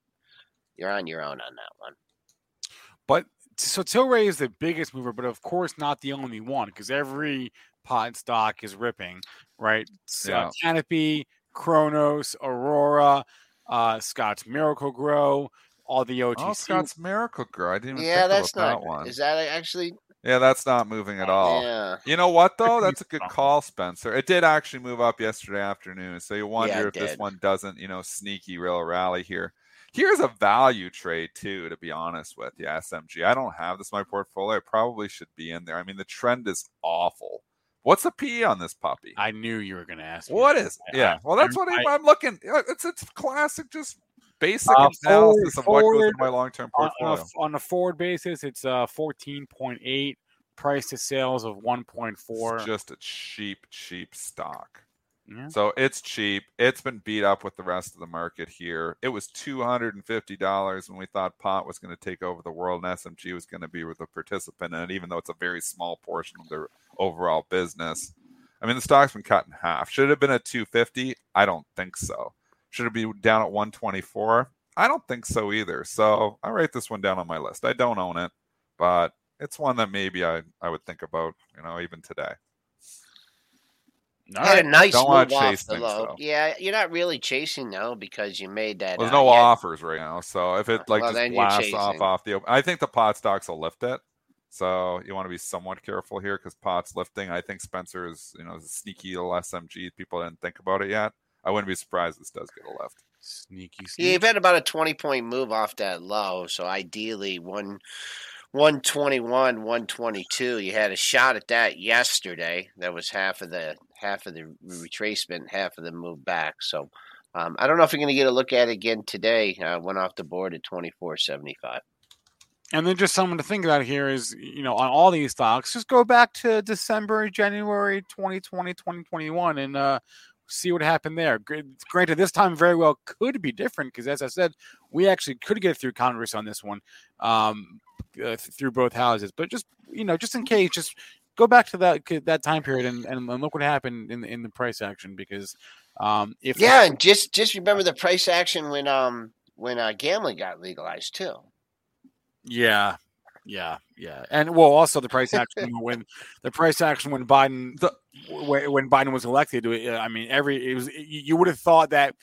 [0.76, 1.94] you're on your own on that one.
[3.08, 3.26] But
[3.58, 7.54] so Tilray is the biggest mover, but of course not the only one because every
[7.84, 9.22] pot stock is ripping,
[9.60, 9.88] right?
[10.06, 10.50] So yeah.
[10.62, 13.26] Canopy, Cronos, Aurora,
[13.68, 15.50] uh, Scotts Miracle-Gro,
[15.86, 16.36] all the OTC.
[16.38, 17.74] Oh, Scotts Miracle-Gro.
[17.74, 19.08] I didn't even yeah, that's not, that one.
[19.08, 19.94] Is that actually?
[20.24, 21.62] Yeah, that's not moving at all.
[21.62, 21.98] Yeah.
[22.06, 22.82] You know what though?
[22.82, 24.14] That's a good call, Spencer.
[24.14, 27.04] It did actually move up yesterday afternoon, so you wonder yeah, if did.
[27.04, 29.54] this one doesn't, you know, sneaky real rally here.
[29.94, 33.24] Here's a value trade too, to be honest with you, SMG.
[33.24, 34.58] I don't have this in my portfolio.
[34.58, 35.78] I probably should be in there.
[35.78, 37.44] I mean, the trend is awful.
[37.86, 39.14] What's the PE on this puppy?
[39.16, 40.32] I knew you were going to ask.
[40.32, 40.80] What is?
[40.92, 41.20] I, yeah.
[41.24, 42.40] Well, that's what I, am looking.
[42.42, 44.00] It's it's classic, just
[44.40, 47.14] basic uh, analysis forward, of what goes into my long term portfolio.
[47.14, 50.16] On a, on a, forward basis, it's uh 14.8.
[50.56, 52.56] Price to sales of 1.4.
[52.56, 54.85] It's just a cheap, cheap stock.
[55.50, 56.44] So it's cheap.
[56.60, 58.98] It's been beat up with the rest of the market here.
[59.02, 62.98] It was $250 when we thought pot was going to take over the world and
[62.98, 65.98] SMG was going to be with a participant it, even though it's a very small
[65.98, 66.68] portion of their
[67.00, 68.14] overall business.
[68.62, 69.90] I mean, the stock's been cut in half.
[69.90, 71.16] Should it have been at 250?
[71.34, 72.34] I don't think so.
[72.70, 74.52] Should it be down at 124?
[74.78, 75.84] I don't think so either.
[75.84, 77.66] So I write this one down on my list.
[77.66, 78.32] I don't own it,
[78.78, 82.34] but it's one that maybe I, I would think about, you know, even today.
[84.36, 84.66] All right.
[84.66, 86.16] a nice Don't move off the low.
[86.18, 88.98] Yeah, you're not really chasing though because you made that.
[88.98, 92.34] There's no offers right now, so if it like well, just blasts off off the
[92.34, 94.00] open, I think the pot stocks will lift it.
[94.50, 97.30] So you want to be somewhat careful here because pot's lifting.
[97.30, 99.92] I think Spencer is you know sneaky little SMG.
[99.96, 101.12] People didn't think about it yet.
[101.44, 103.04] I wouldn't be surprised this does get a lift.
[103.20, 104.08] Sneaky, sneaky.
[104.08, 106.48] Yeah, you've had about a 20 point move off that low.
[106.48, 107.80] So ideally, one
[108.56, 110.60] 121, 122.
[110.60, 112.70] You had a shot at that yesterday.
[112.78, 116.56] That was half of the half of the retracement, half of the move back.
[116.62, 116.90] So
[117.34, 119.56] um, I don't know if you're going to get a look at it again today.
[119.56, 121.80] Uh, went off the board at 24.75.
[122.72, 125.74] And then just something to think about here is, you know, on all these stocks,
[125.74, 130.00] just go back to December, January 2020, 2021, and uh,
[130.48, 131.40] see what happened there.
[131.90, 134.54] Granted, this time very well could be different because, as I said,
[134.92, 136.80] we actually could get through Congress on this one.
[137.20, 137.82] Um,
[138.24, 139.32] uh, through both houses.
[139.32, 140.98] But just you know, just in case, just
[141.36, 144.44] go back to that that time period and, and, look what happened in the, in
[144.44, 145.56] the price action because
[146.00, 150.38] um, if yeah, and just just remember the price action when um when uh, gambling
[150.38, 151.36] got legalized too.
[152.44, 152.98] Yeah,
[153.46, 156.06] Yeah, yeah, and well, also the price action when
[156.44, 157.96] the price action when Biden The-
[158.28, 159.68] when, Biden was elected.
[159.68, 162.16] uh, I mean, every it was you would have thought that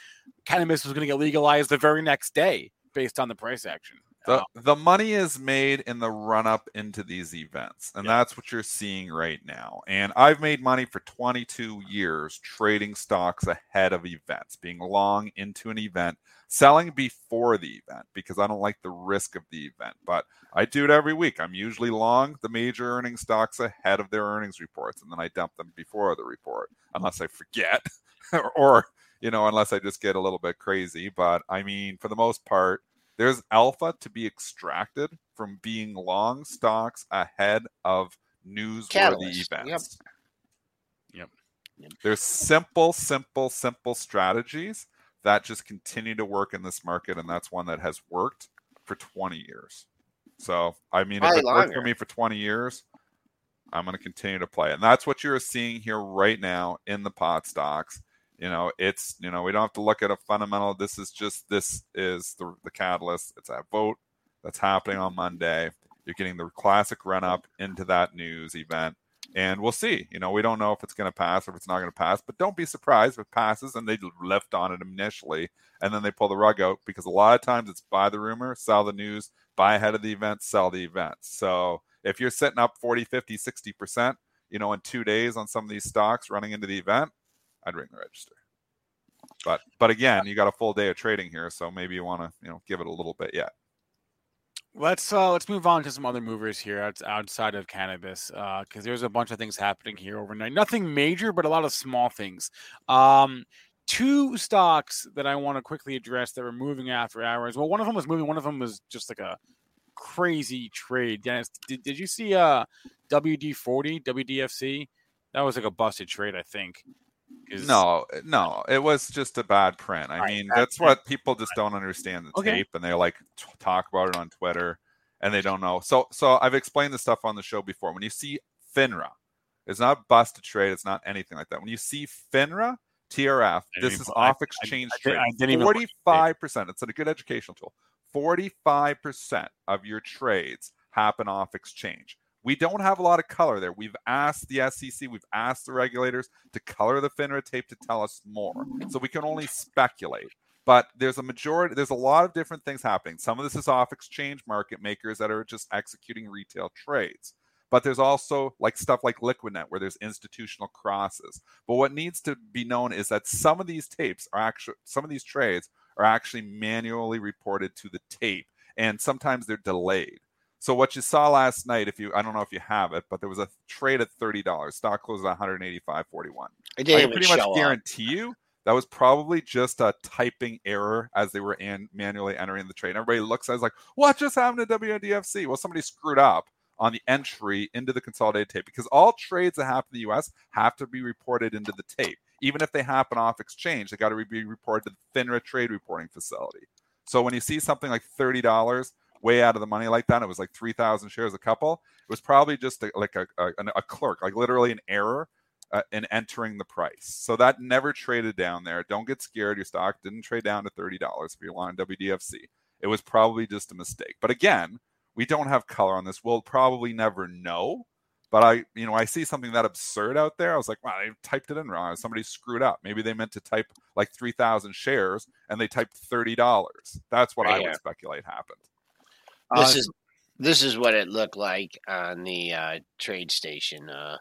[0.46, 3.98] cannabis was going to get legalized the very next day based on the price action.
[4.24, 8.18] The, the money is made in the run up into these events, and Yeah.
[8.18, 9.80] that's what you're seeing right now.
[9.88, 15.70] And I've made money for 22 years trading stocks ahead of events, being long into
[15.70, 19.96] an event, selling before the event because I don't like the risk of the event.
[20.04, 21.40] But I do it every week.
[21.40, 25.28] I'm usually long the major earning stocks ahead of their earnings reports, and then I
[25.28, 27.84] dump them before the report, unless I forget
[28.32, 28.84] or, or
[29.20, 31.08] you know, unless I just get a little bit crazy.
[31.08, 32.82] But I mean, for the most part,
[33.22, 39.60] there's alpha to be extracted from being long stocks ahead of newsworthy Catalyst, yep.
[39.64, 39.98] events.
[41.14, 41.30] Yep.
[41.78, 41.92] Yep.
[42.02, 44.88] There's simple, simple, simple strategies
[45.22, 48.48] that just continue to work in this market, and that's one that has worked
[48.82, 49.86] for 20 years.
[50.38, 52.82] So, I mean, if Probably it worked for me for 20 years,
[53.72, 54.72] I'm going to continue to play.
[54.72, 58.02] And that's what you're seeing here right now in the pot stocks.
[58.42, 60.74] You know, it's, you know, we don't have to look at a fundamental.
[60.74, 63.32] This is just, this is the, the catalyst.
[63.36, 63.98] It's a vote
[64.42, 65.70] that's happening on Monday.
[66.04, 68.96] You're getting the classic run up into that news event.
[69.36, 70.08] And we'll see.
[70.10, 71.92] You know, we don't know if it's going to pass or if it's not going
[71.92, 75.50] to pass, but don't be surprised if it passes and they lift on it initially
[75.80, 78.18] and then they pull the rug out because a lot of times it's buy the
[78.18, 81.14] rumor, sell the news, buy ahead of the event, sell the event.
[81.20, 84.16] So if you're sitting up 40, 50, 60%,
[84.50, 87.12] you know, in two days on some of these stocks running into the event,
[87.66, 88.34] I'd ring the register.
[89.44, 92.22] But but again, you got a full day of trading here, so maybe you want
[92.22, 93.52] to you know give it a little bit yet.
[94.74, 99.02] Let's uh let's move on to some other movers here outside of cannabis because there's
[99.02, 100.52] a bunch of things happening here overnight.
[100.52, 102.50] Nothing major, but a lot of small things.
[102.88, 103.44] Um,
[103.86, 107.56] two stocks that I want to quickly address that were moving after hours.
[107.56, 108.26] Well, one of them was moving.
[108.26, 109.36] One of them was just like a
[109.94, 111.22] crazy trade.
[111.22, 112.64] Dennis, did, did you see uh
[113.10, 114.88] WD forty WDFC?
[115.34, 116.82] That was like a busted trade, I think.
[117.66, 120.10] No, no, it was just a bad print.
[120.10, 122.50] I Right, mean, bad that's what people just don't understand the Okay.
[122.52, 124.78] tape, and they like t- talk about it on Twitter,
[125.20, 125.80] and they don't know.
[125.80, 127.92] So, so I've explained this stuff on the show before.
[127.92, 128.38] When you see
[128.74, 129.10] FINRA,
[129.66, 131.60] it's not bust busted trade, it's not anything like that.
[131.60, 132.76] When you see FINRA,
[133.10, 135.18] TRF, this even is I- off I- exchange I trade.
[135.38, 135.90] Didn't even look at the tape.
[136.04, 136.70] Forty-five percent.
[136.70, 137.74] It's a good educational tool.
[138.14, 142.16] Forty-five percent of your trades happen off exchange.
[142.44, 143.72] We don't have a lot of color there.
[143.72, 148.02] We've asked the SEC, we've asked the regulators to color the FINRA tape to tell
[148.02, 148.66] us more.
[148.88, 150.28] So we can only speculate.
[150.64, 153.18] But there's a majority, there's a lot of different things happening.
[153.18, 157.34] Some of this is off exchange market makers that are just executing retail trades.
[157.70, 161.40] But there's also like stuff like Liquidnet where there's institutional crosses.
[161.66, 165.04] But what needs to be known is that some of these tapes are actually, some
[165.04, 168.46] of these trades are actually manually reported to the tape.
[168.76, 170.20] And sometimes they're delayed.
[170.62, 173.02] So what you saw last night, if you I don't know if you have it,
[173.10, 174.76] but there was a trade at thirty dollars.
[174.76, 175.74] Stock closed at 185.41.
[175.98, 176.14] It
[176.78, 177.56] I didn't can pretty much up.
[177.56, 178.32] guarantee you
[178.64, 182.94] that was probably just a typing error as they were in manually entering the trade.
[182.94, 185.48] Everybody looks at it like, what just happened to WDFC?
[185.48, 186.44] Well, somebody screwed up
[186.78, 190.30] on the entry into the consolidated tape because all trades that happen in the US
[190.50, 192.18] have to be reported into the tape.
[192.40, 195.72] Even if they happen off exchange, they got to be reported to the FINRA trade
[195.72, 196.68] reporting facility.
[197.04, 198.92] So when you see something like $30
[199.22, 202.10] way out of the money like that, it was like 3,000 shares a couple, it
[202.10, 205.28] was probably just a, like a, a, a clerk, like literally an error
[205.72, 207.06] uh, in entering the price.
[207.06, 208.84] So that never traded down there.
[208.88, 209.56] Don't get scared.
[209.56, 210.98] Your stock didn't trade down to $30
[211.34, 212.34] if you're long WDFC.
[212.80, 214.16] It was probably just a mistake.
[214.20, 214.80] But again,
[215.14, 216.22] we don't have color on this.
[216.22, 217.86] We'll probably never know.
[218.30, 220.54] But I, you know, I see something that absurd out there.
[220.54, 221.96] I was like, wow, they typed it in wrong.
[221.96, 222.80] Somebody screwed up.
[222.82, 227.00] Maybe they meant to type like 3,000 shares and they typed $30.
[227.10, 228.58] That's what I would speculate happened.
[229.56, 229.90] This Uh, is
[230.38, 233.88] this is what it looked like on the uh, trade station.
[233.88, 234.16] Uh,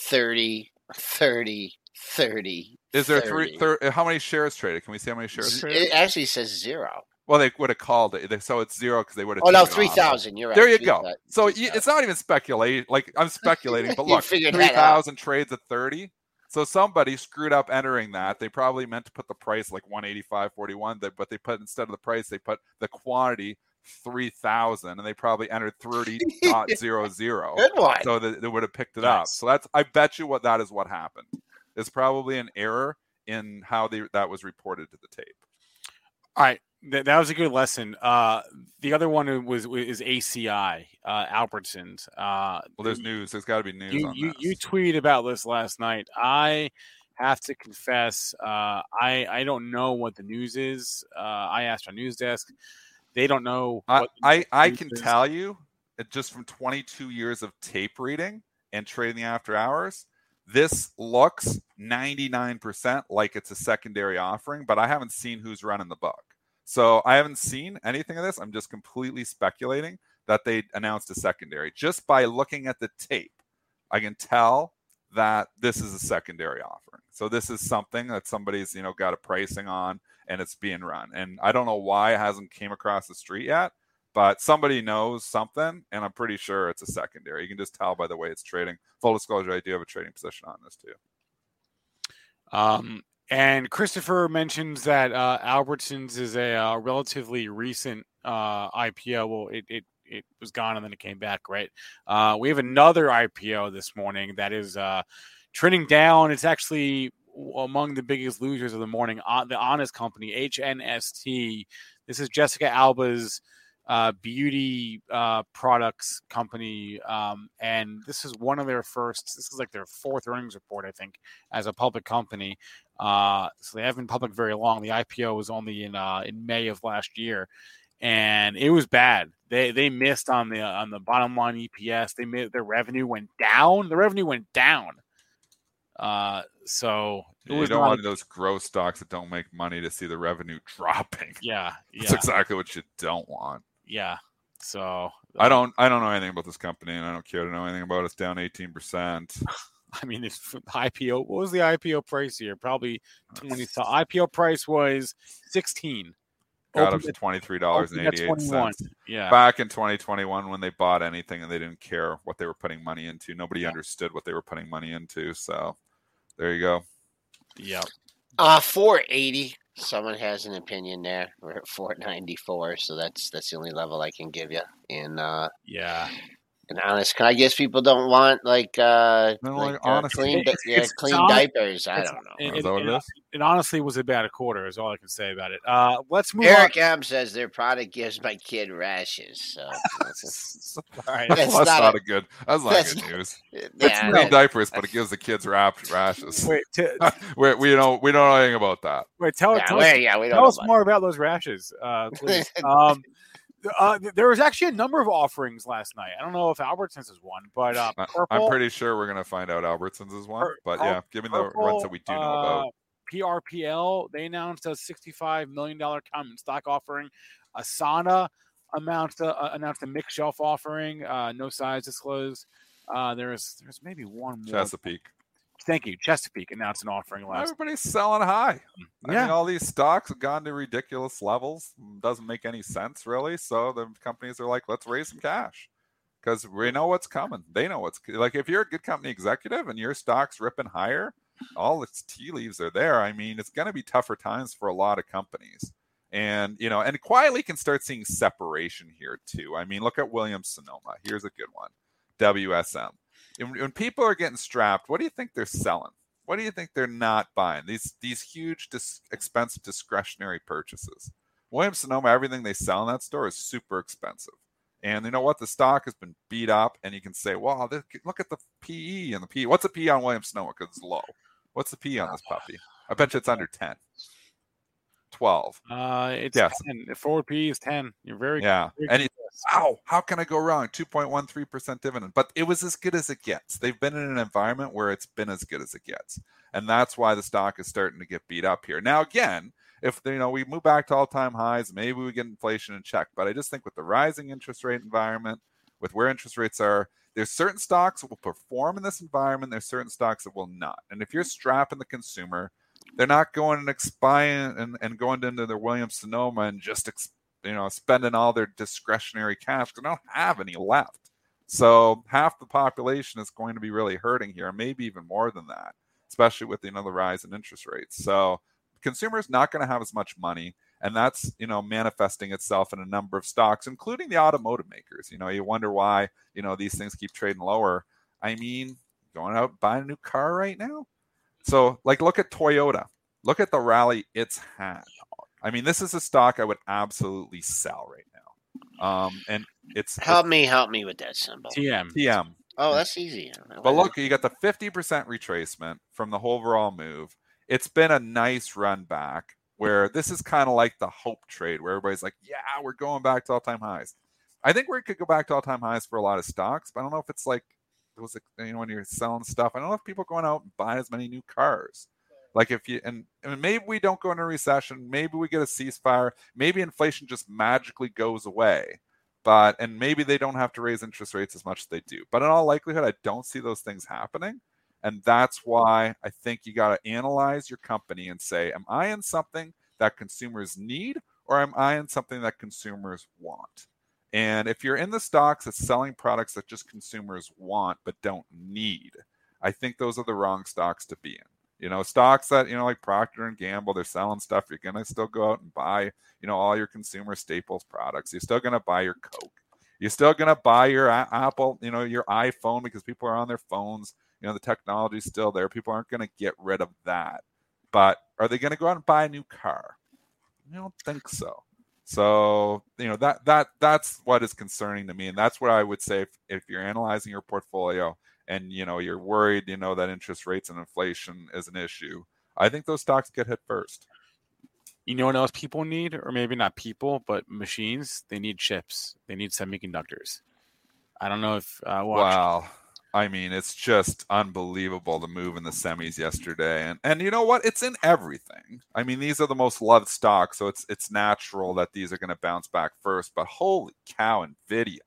[0.00, 2.78] 30, 30, 30.
[2.92, 3.56] Is there three?
[3.58, 4.84] Thir- how many shares traded?
[4.84, 5.82] Can we see how many shares Z- traded?
[5.82, 7.02] It actually says zero.
[7.26, 8.42] well, they would have called it.
[8.42, 9.44] So it's zero because they would have.
[9.46, 10.36] Oh no, three thousand.
[10.36, 10.56] You're right.
[10.56, 10.98] There you go.
[11.00, 11.76] 3,000, So y 3,000.
[11.76, 12.90] it's not even speculate.
[12.90, 16.10] Like I'm speculating, but look, three thousand trades at thirty.
[16.48, 18.38] So somebody screwed up entering that.
[18.38, 21.38] They probably meant to put the price like one eighty five forty one, but they
[21.38, 23.56] put instead of the price, they put the quantity
[24.04, 27.54] three thousand, and they probably entered thirty dot zero zero.
[27.56, 28.02] Good one.
[28.02, 29.26] So that they would have picked it up.
[29.26, 31.28] So that's I bet you what that is what happened.
[31.76, 32.96] It's probably an error
[33.26, 35.34] in how they that was reported to the tape.
[36.36, 36.60] All right,
[36.90, 37.94] that, that was a good lesson.
[38.00, 38.42] Uh,
[38.80, 42.08] the other one was is ACI, uh, Albertsons.
[42.16, 43.30] Uh, Well, there's news.
[43.30, 44.36] There's got to be news you on you, this.
[44.40, 46.08] you tweeted about this last night.
[46.16, 46.70] I
[47.16, 51.04] have to confess, uh, I I don't know what the news is.
[51.16, 52.48] Uh, I asked our news desk;
[53.14, 53.84] they don't know.
[53.88, 55.00] I, I, I can is.
[55.00, 55.58] tell you
[56.10, 58.42] just from 22 years of tape reading
[58.72, 60.06] and trading after hours,
[60.46, 65.96] this looks 99% like it's a secondary offering, but I haven't seen who's running the
[65.96, 66.22] book.
[66.64, 68.38] So I haven't seen anything of this.
[68.38, 71.72] I'm just completely speculating that they announced a secondary.
[71.74, 73.32] Just by looking at the tape,
[73.90, 74.72] I can tell
[75.14, 77.02] that this is a secondary offering.
[77.10, 80.82] So this is something that somebody's, you know, got a pricing on and it's being
[80.82, 81.10] run.
[81.14, 83.72] And I don't know why it hasn't came across the street yet,
[84.14, 87.42] but somebody knows something and I'm pretty sure it's a secondary.
[87.42, 88.76] You can just tell by the way it's trading.
[89.00, 90.92] Full disclosure, I do have a trading position on this too.
[92.56, 99.28] Um, and Christopher mentions that uh, Albertsons is a uh, relatively recent uh, IPO.
[99.28, 101.70] Well, it, it it was gone and then it came back, right?
[102.06, 105.02] Uh, we have another IPO this morning that is uh,
[105.52, 106.30] trending down.
[106.30, 107.10] It's actually
[107.56, 109.20] among the biggest losers of the morning.
[109.26, 111.66] Uh, the Honest Company, HNST.
[112.06, 113.40] This is Jessica Alba's
[113.88, 119.32] uh, beauty uh, products company, um, and this is one of their first.
[119.36, 121.16] This is like their fourth earnings report, I think,
[121.52, 122.58] as a public company.
[123.00, 124.82] Uh, so they haven't been public very long.
[124.82, 127.48] The IPO was only in uh, in May of last year,
[128.00, 129.30] and it was bad.
[129.48, 132.14] They they missed on the on the bottom line EPS.
[132.14, 133.88] They made their revenue went down.
[133.88, 134.92] The revenue went down.
[136.02, 140.08] Uh, so you don't want a, those growth stocks that don't make money to see
[140.08, 141.32] the revenue dropping.
[141.40, 142.00] Yeah, yeah.
[142.02, 143.62] that's exactly what you don't want.
[143.86, 144.16] Yeah.
[144.60, 147.50] So I don't I don't know anything about this company, and I don't care to
[147.50, 148.06] know anything about it.
[148.06, 149.36] It's down eighteen percent.
[150.02, 151.28] I mean, this IPO.
[151.28, 152.56] What was the IPO price here?
[152.56, 153.00] Probably
[153.36, 153.66] twenty.
[153.66, 155.14] So IPO price was
[155.46, 156.14] sixteen
[156.74, 158.82] got up to twenty three dollars and eighty eight cents.
[159.06, 159.30] Yeah.
[159.30, 162.46] Back in twenty twenty one, when they bought anything and they didn't care what they
[162.46, 163.68] were putting money into, nobody yeah.
[163.68, 165.34] understood what they were putting money into.
[165.34, 165.76] So
[166.42, 166.82] there you go.
[167.58, 167.84] Yep.
[168.36, 169.54] Uh four eighty.
[169.76, 171.28] Someone has an opinion there.
[171.40, 174.62] We're at four ninety four, so that's that's the only level I can give you.
[174.90, 176.08] And uh yeah,
[176.72, 180.84] and honest, can I guess people don't want like uh, no, like, uh clean, yeah,
[180.96, 181.86] clean diapers?
[181.86, 182.32] I don't know.
[182.38, 183.02] It, it, it,
[183.34, 184.66] it, honestly was about a quarter.
[184.66, 185.60] Is all I can say about it.
[185.66, 186.46] Uh, let's move.
[186.46, 186.82] Eric on.
[186.82, 189.40] M says their product gives my kid rashes.
[189.40, 189.68] So
[190.00, 192.26] that's, that's, that's not, not a, a, good.
[192.46, 193.42] That's not that's, good news.
[193.52, 196.46] Yeah, it's clean diapers, but it gives the kids rashes.
[196.46, 196.88] Wait, t-
[197.36, 199.04] we we don't we don't know anything about that.
[199.20, 202.08] Wait, tell, yeah, tell, us, yeah, we don't tell us more about those rashes, uh,
[202.14, 202.50] please.
[202.64, 203.02] um,
[203.78, 206.10] uh, there was actually a number of offerings last night.
[206.18, 209.24] I don't know if Albertsons is one, but uh, purple, I'm pretty sure we're gonna
[209.24, 210.46] find out Albertsons is one.
[210.64, 212.74] but yeah, give me the ones that we do know uh, about.
[213.12, 217.08] PRPL they announced a 65 million dollar common stock offering.
[217.56, 218.28] Asana
[218.74, 221.04] announced a, announced a mixed shelf offering.
[221.04, 222.46] Uh, no size disclosed.
[222.92, 224.52] Uh, there's there's maybe one more.
[224.52, 225.06] Chesapeake.
[225.62, 225.96] Thank you.
[225.96, 227.50] Chesapeake announced an offering last.
[227.50, 228.60] Everybody's selling high.
[229.06, 229.22] I yeah.
[229.22, 231.72] mean, all these stocks have gone to ridiculous levels.
[231.80, 233.36] Mm, doesn't make any sense really.
[233.36, 235.68] So the companies are like, let's raise some cash
[236.22, 237.44] because we know what's coming.
[237.52, 238.34] They know what's like.
[238.34, 241.14] If you're a good company executive and your stock's ripping higher,
[241.56, 243.02] all its tea leaves are there.
[243.02, 245.72] I mean, it's going to be tougher times for a lot of companies.
[246.12, 249.56] And you know, and quietly can start seeing separation here too.
[249.56, 250.96] I mean, look at Williams Sonoma.
[251.02, 251.70] Here's a good one.
[252.18, 252.90] WSM
[253.38, 255.92] when people are getting strapped, what do you think they're selling?
[256.24, 257.64] What do you think they're not buying?
[257.66, 261.10] These these huge, dis- expensive discretionary purchases.
[261.50, 264.34] Williams Sonoma, everything they sell in that store is super expensive.
[264.82, 265.38] And you know what?
[265.38, 267.68] The stock has been beat up, and you can say, "Well,
[268.04, 269.46] look at the PE and the PE.
[269.46, 270.52] What's the PE on Williams Sonoma?
[270.58, 271.02] Because it's low.
[271.52, 272.58] What's the PE on this puppy?
[272.88, 273.76] I bet you it's under ten.
[275.12, 275.60] 12.
[275.70, 276.54] Uh, it's yes.
[276.66, 276.86] 10.
[276.88, 277.92] The forward PE is 10.
[278.04, 278.70] You're very yeah.
[278.78, 279.08] Very and
[279.52, 280.68] wow, how can I go wrong?
[280.68, 282.14] 2.13% dividend.
[282.14, 283.58] But it was as good as it gets.
[283.58, 286.20] They've been in an environment where it's been as good as it gets.
[286.52, 288.80] And that's why the stock is starting to get beat up here.
[288.80, 292.74] Now, again, if you know we move back to all-time highs, maybe we get inflation
[292.74, 293.08] in check.
[293.16, 295.40] But I just think with the rising interest rate environment,
[295.80, 299.50] with where interest rates are, there's certain stocks that will perform in this environment.
[299.50, 300.78] There's certain stocks that will not.
[300.90, 302.52] And if you're strapping the consumer,
[302.96, 306.90] they're not going and expiring and, and going into their Williams Sonoma and just
[307.44, 309.72] you know spending all their discretionary cash.
[309.72, 311.10] because They don't have any left.
[311.46, 315.46] So half the population is going to be really hurting here, maybe even more than
[315.48, 315.74] that,
[316.08, 318.02] especially with you know the rise in interest rates.
[318.02, 318.40] So
[318.82, 322.80] consumers not going to have as much money, and that's you know manifesting itself in
[322.80, 325.08] a number of stocks, including the automotive makers.
[325.10, 327.84] You know, you wonder why you know these things keep trading lower.
[328.22, 328.76] I mean,
[329.14, 330.86] going out buying a new car right now.
[331.42, 332.86] So, like, look at Toyota.
[333.24, 334.82] Look at the rally it's had.
[335.42, 338.86] I mean, this is a stock I would absolutely sell right now.
[338.86, 341.50] Um, and it's help me, help me with that symbol.
[341.50, 341.92] TM.
[341.92, 342.34] TM.
[342.58, 343.32] Oh, that's easy.
[343.62, 347.16] But look, you got the 50% retracement from the whole overall move.
[347.48, 351.60] It's been a nice run back where this is kind of like the hope trade
[351.60, 353.94] where everybody's like, yeah, we're going back to all time highs.
[354.44, 356.72] I think we could go back to all time highs for a lot of stocks,
[356.74, 357.44] but I don't know if it's like
[357.96, 359.52] those you know when you're selling stuff.
[359.54, 361.88] I don't know if people going out and buy as many new cars.
[362.34, 365.42] Like if you and, and maybe we don't go into a recession, maybe we get
[365.42, 368.80] a ceasefire, maybe inflation just magically goes away.
[369.24, 372.04] But and maybe they don't have to raise interest rates as much as they do.
[372.10, 374.40] But in all likelihood, I don't see those things happening.
[374.82, 378.88] And that's why I think you got to analyze your company and say, am I
[378.88, 383.68] in something that consumers need or am I in something that consumers want?
[384.12, 388.26] And if you're in the stocks that's selling products that just consumers want but don't
[388.30, 388.92] need,
[389.40, 391.24] I think those are the wrong stocks to be in.
[391.58, 394.46] You know, stocks that, you know, like Procter and Gamble, they're selling stuff.
[394.50, 395.84] You're going to still go out and buy,
[396.20, 398.12] you know, all your consumer staples products.
[398.12, 399.32] You're still going to buy your Coke.
[399.78, 403.28] You're still going to buy your Apple, you know, your iPhone because people are on
[403.28, 403.94] their phones.
[404.20, 405.48] You know, the technology's still there.
[405.48, 407.22] People aren't going to get rid of that.
[407.70, 409.76] But are they going to go out and buy a new car?
[410.52, 411.42] I don't think so.
[411.92, 415.62] So you know that that that's what is concerning to me, and that's what I
[415.62, 419.74] would say if, if you're analyzing your portfolio and you know you're worried, you know
[419.74, 422.04] that interest rates and inflation is an issue.
[422.34, 423.86] I think those stocks get hit first.
[424.86, 428.04] You know what else people need, or maybe not people, but machines?
[428.08, 428.96] They need chips.
[429.06, 430.22] They need semiconductors.
[430.98, 432.48] I don't know if uh, wow.
[432.94, 437.22] I mean, it's just unbelievable the move in the semis yesterday, and and you know
[437.22, 437.44] what?
[437.44, 438.60] It's in everything.
[438.74, 441.98] I mean, these are the most loved stocks, so it's it's natural that these are
[441.98, 443.12] going to bounce back first.
[443.14, 444.80] But holy cow, Nvidia!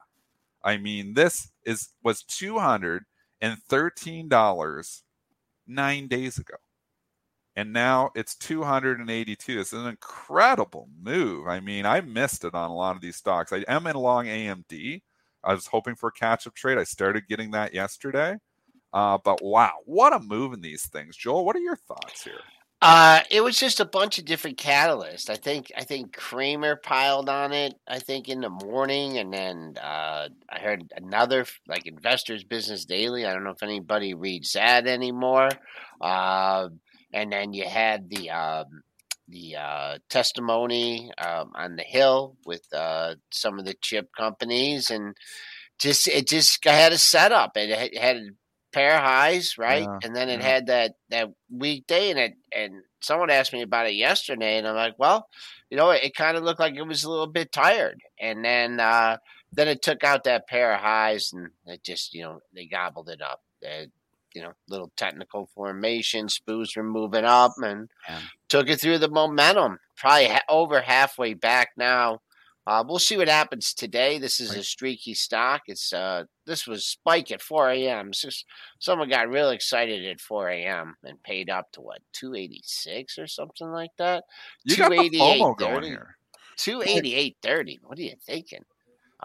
[0.63, 3.05] I mean, this is was two hundred
[3.41, 5.03] and thirteen dollars
[5.67, 6.55] nine days ago,
[7.55, 9.59] and now it's two hundred and eighty-two.
[9.59, 11.47] It's an incredible move.
[11.47, 13.53] I mean, I missed it on a lot of these stocks.
[13.53, 15.01] I am in long AMD
[15.45, 16.77] I was hoping for a catch up trade.
[16.77, 18.37] I started getting that yesterday.
[18.93, 21.17] Uh, but wow, what a move in these things.
[21.17, 22.39] Joel, what are your thoughts here?
[22.81, 25.29] Uh, it was just a bunch of different catalysts.
[25.29, 27.73] I think I think Cramer piled on it.
[27.87, 33.25] I think in the morning, and then uh, I heard another like Investors Business Daily.
[33.25, 35.49] I don't know if anybody reads that anymore.
[35.99, 36.69] Uh,
[37.13, 38.83] and then you had the um,
[39.27, 45.15] the uh, testimony um, on the Hill with uh, some of the chip companies, and
[45.79, 47.51] just it just had a setup.
[47.55, 48.29] It had a
[48.71, 50.45] pair of highs, right, yeah, and then it yeah.
[50.45, 54.75] had that that weekday, and it and someone asked me about it yesterday, and I'm
[54.75, 55.27] like, well,
[55.69, 58.43] you know, it, it kind of looked like it was a little bit tired, and
[58.43, 59.17] then uh,
[59.51, 63.09] then it took out that pair of highs, and it just you know they gobbled
[63.09, 63.41] it up.
[63.61, 63.91] It,
[64.35, 66.27] you know, little technical formation.
[66.27, 68.19] Spoos were moving up and yeah.
[68.49, 69.79] took it through the momentum.
[69.97, 72.19] Probably ha- over halfway back now.
[72.67, 74.17] Uh, we'll see what happens today.
[74.17, 74.59] This is right.
[74.59, 75.61] a streaky stock.
[75.67, 78.11] It's uh, this was spike at 4 a.m.
[78.11, 78.29] So
[78.79, 80.95] someone got real excited at 4 a.m.
[81.03, 84.23] and paid up to what 286 or something like that.
[84.63, 86.17] You got the FOMO going here.
[86.57, 87.79] 288.30.
[87.83, 88.63] What are you thinking?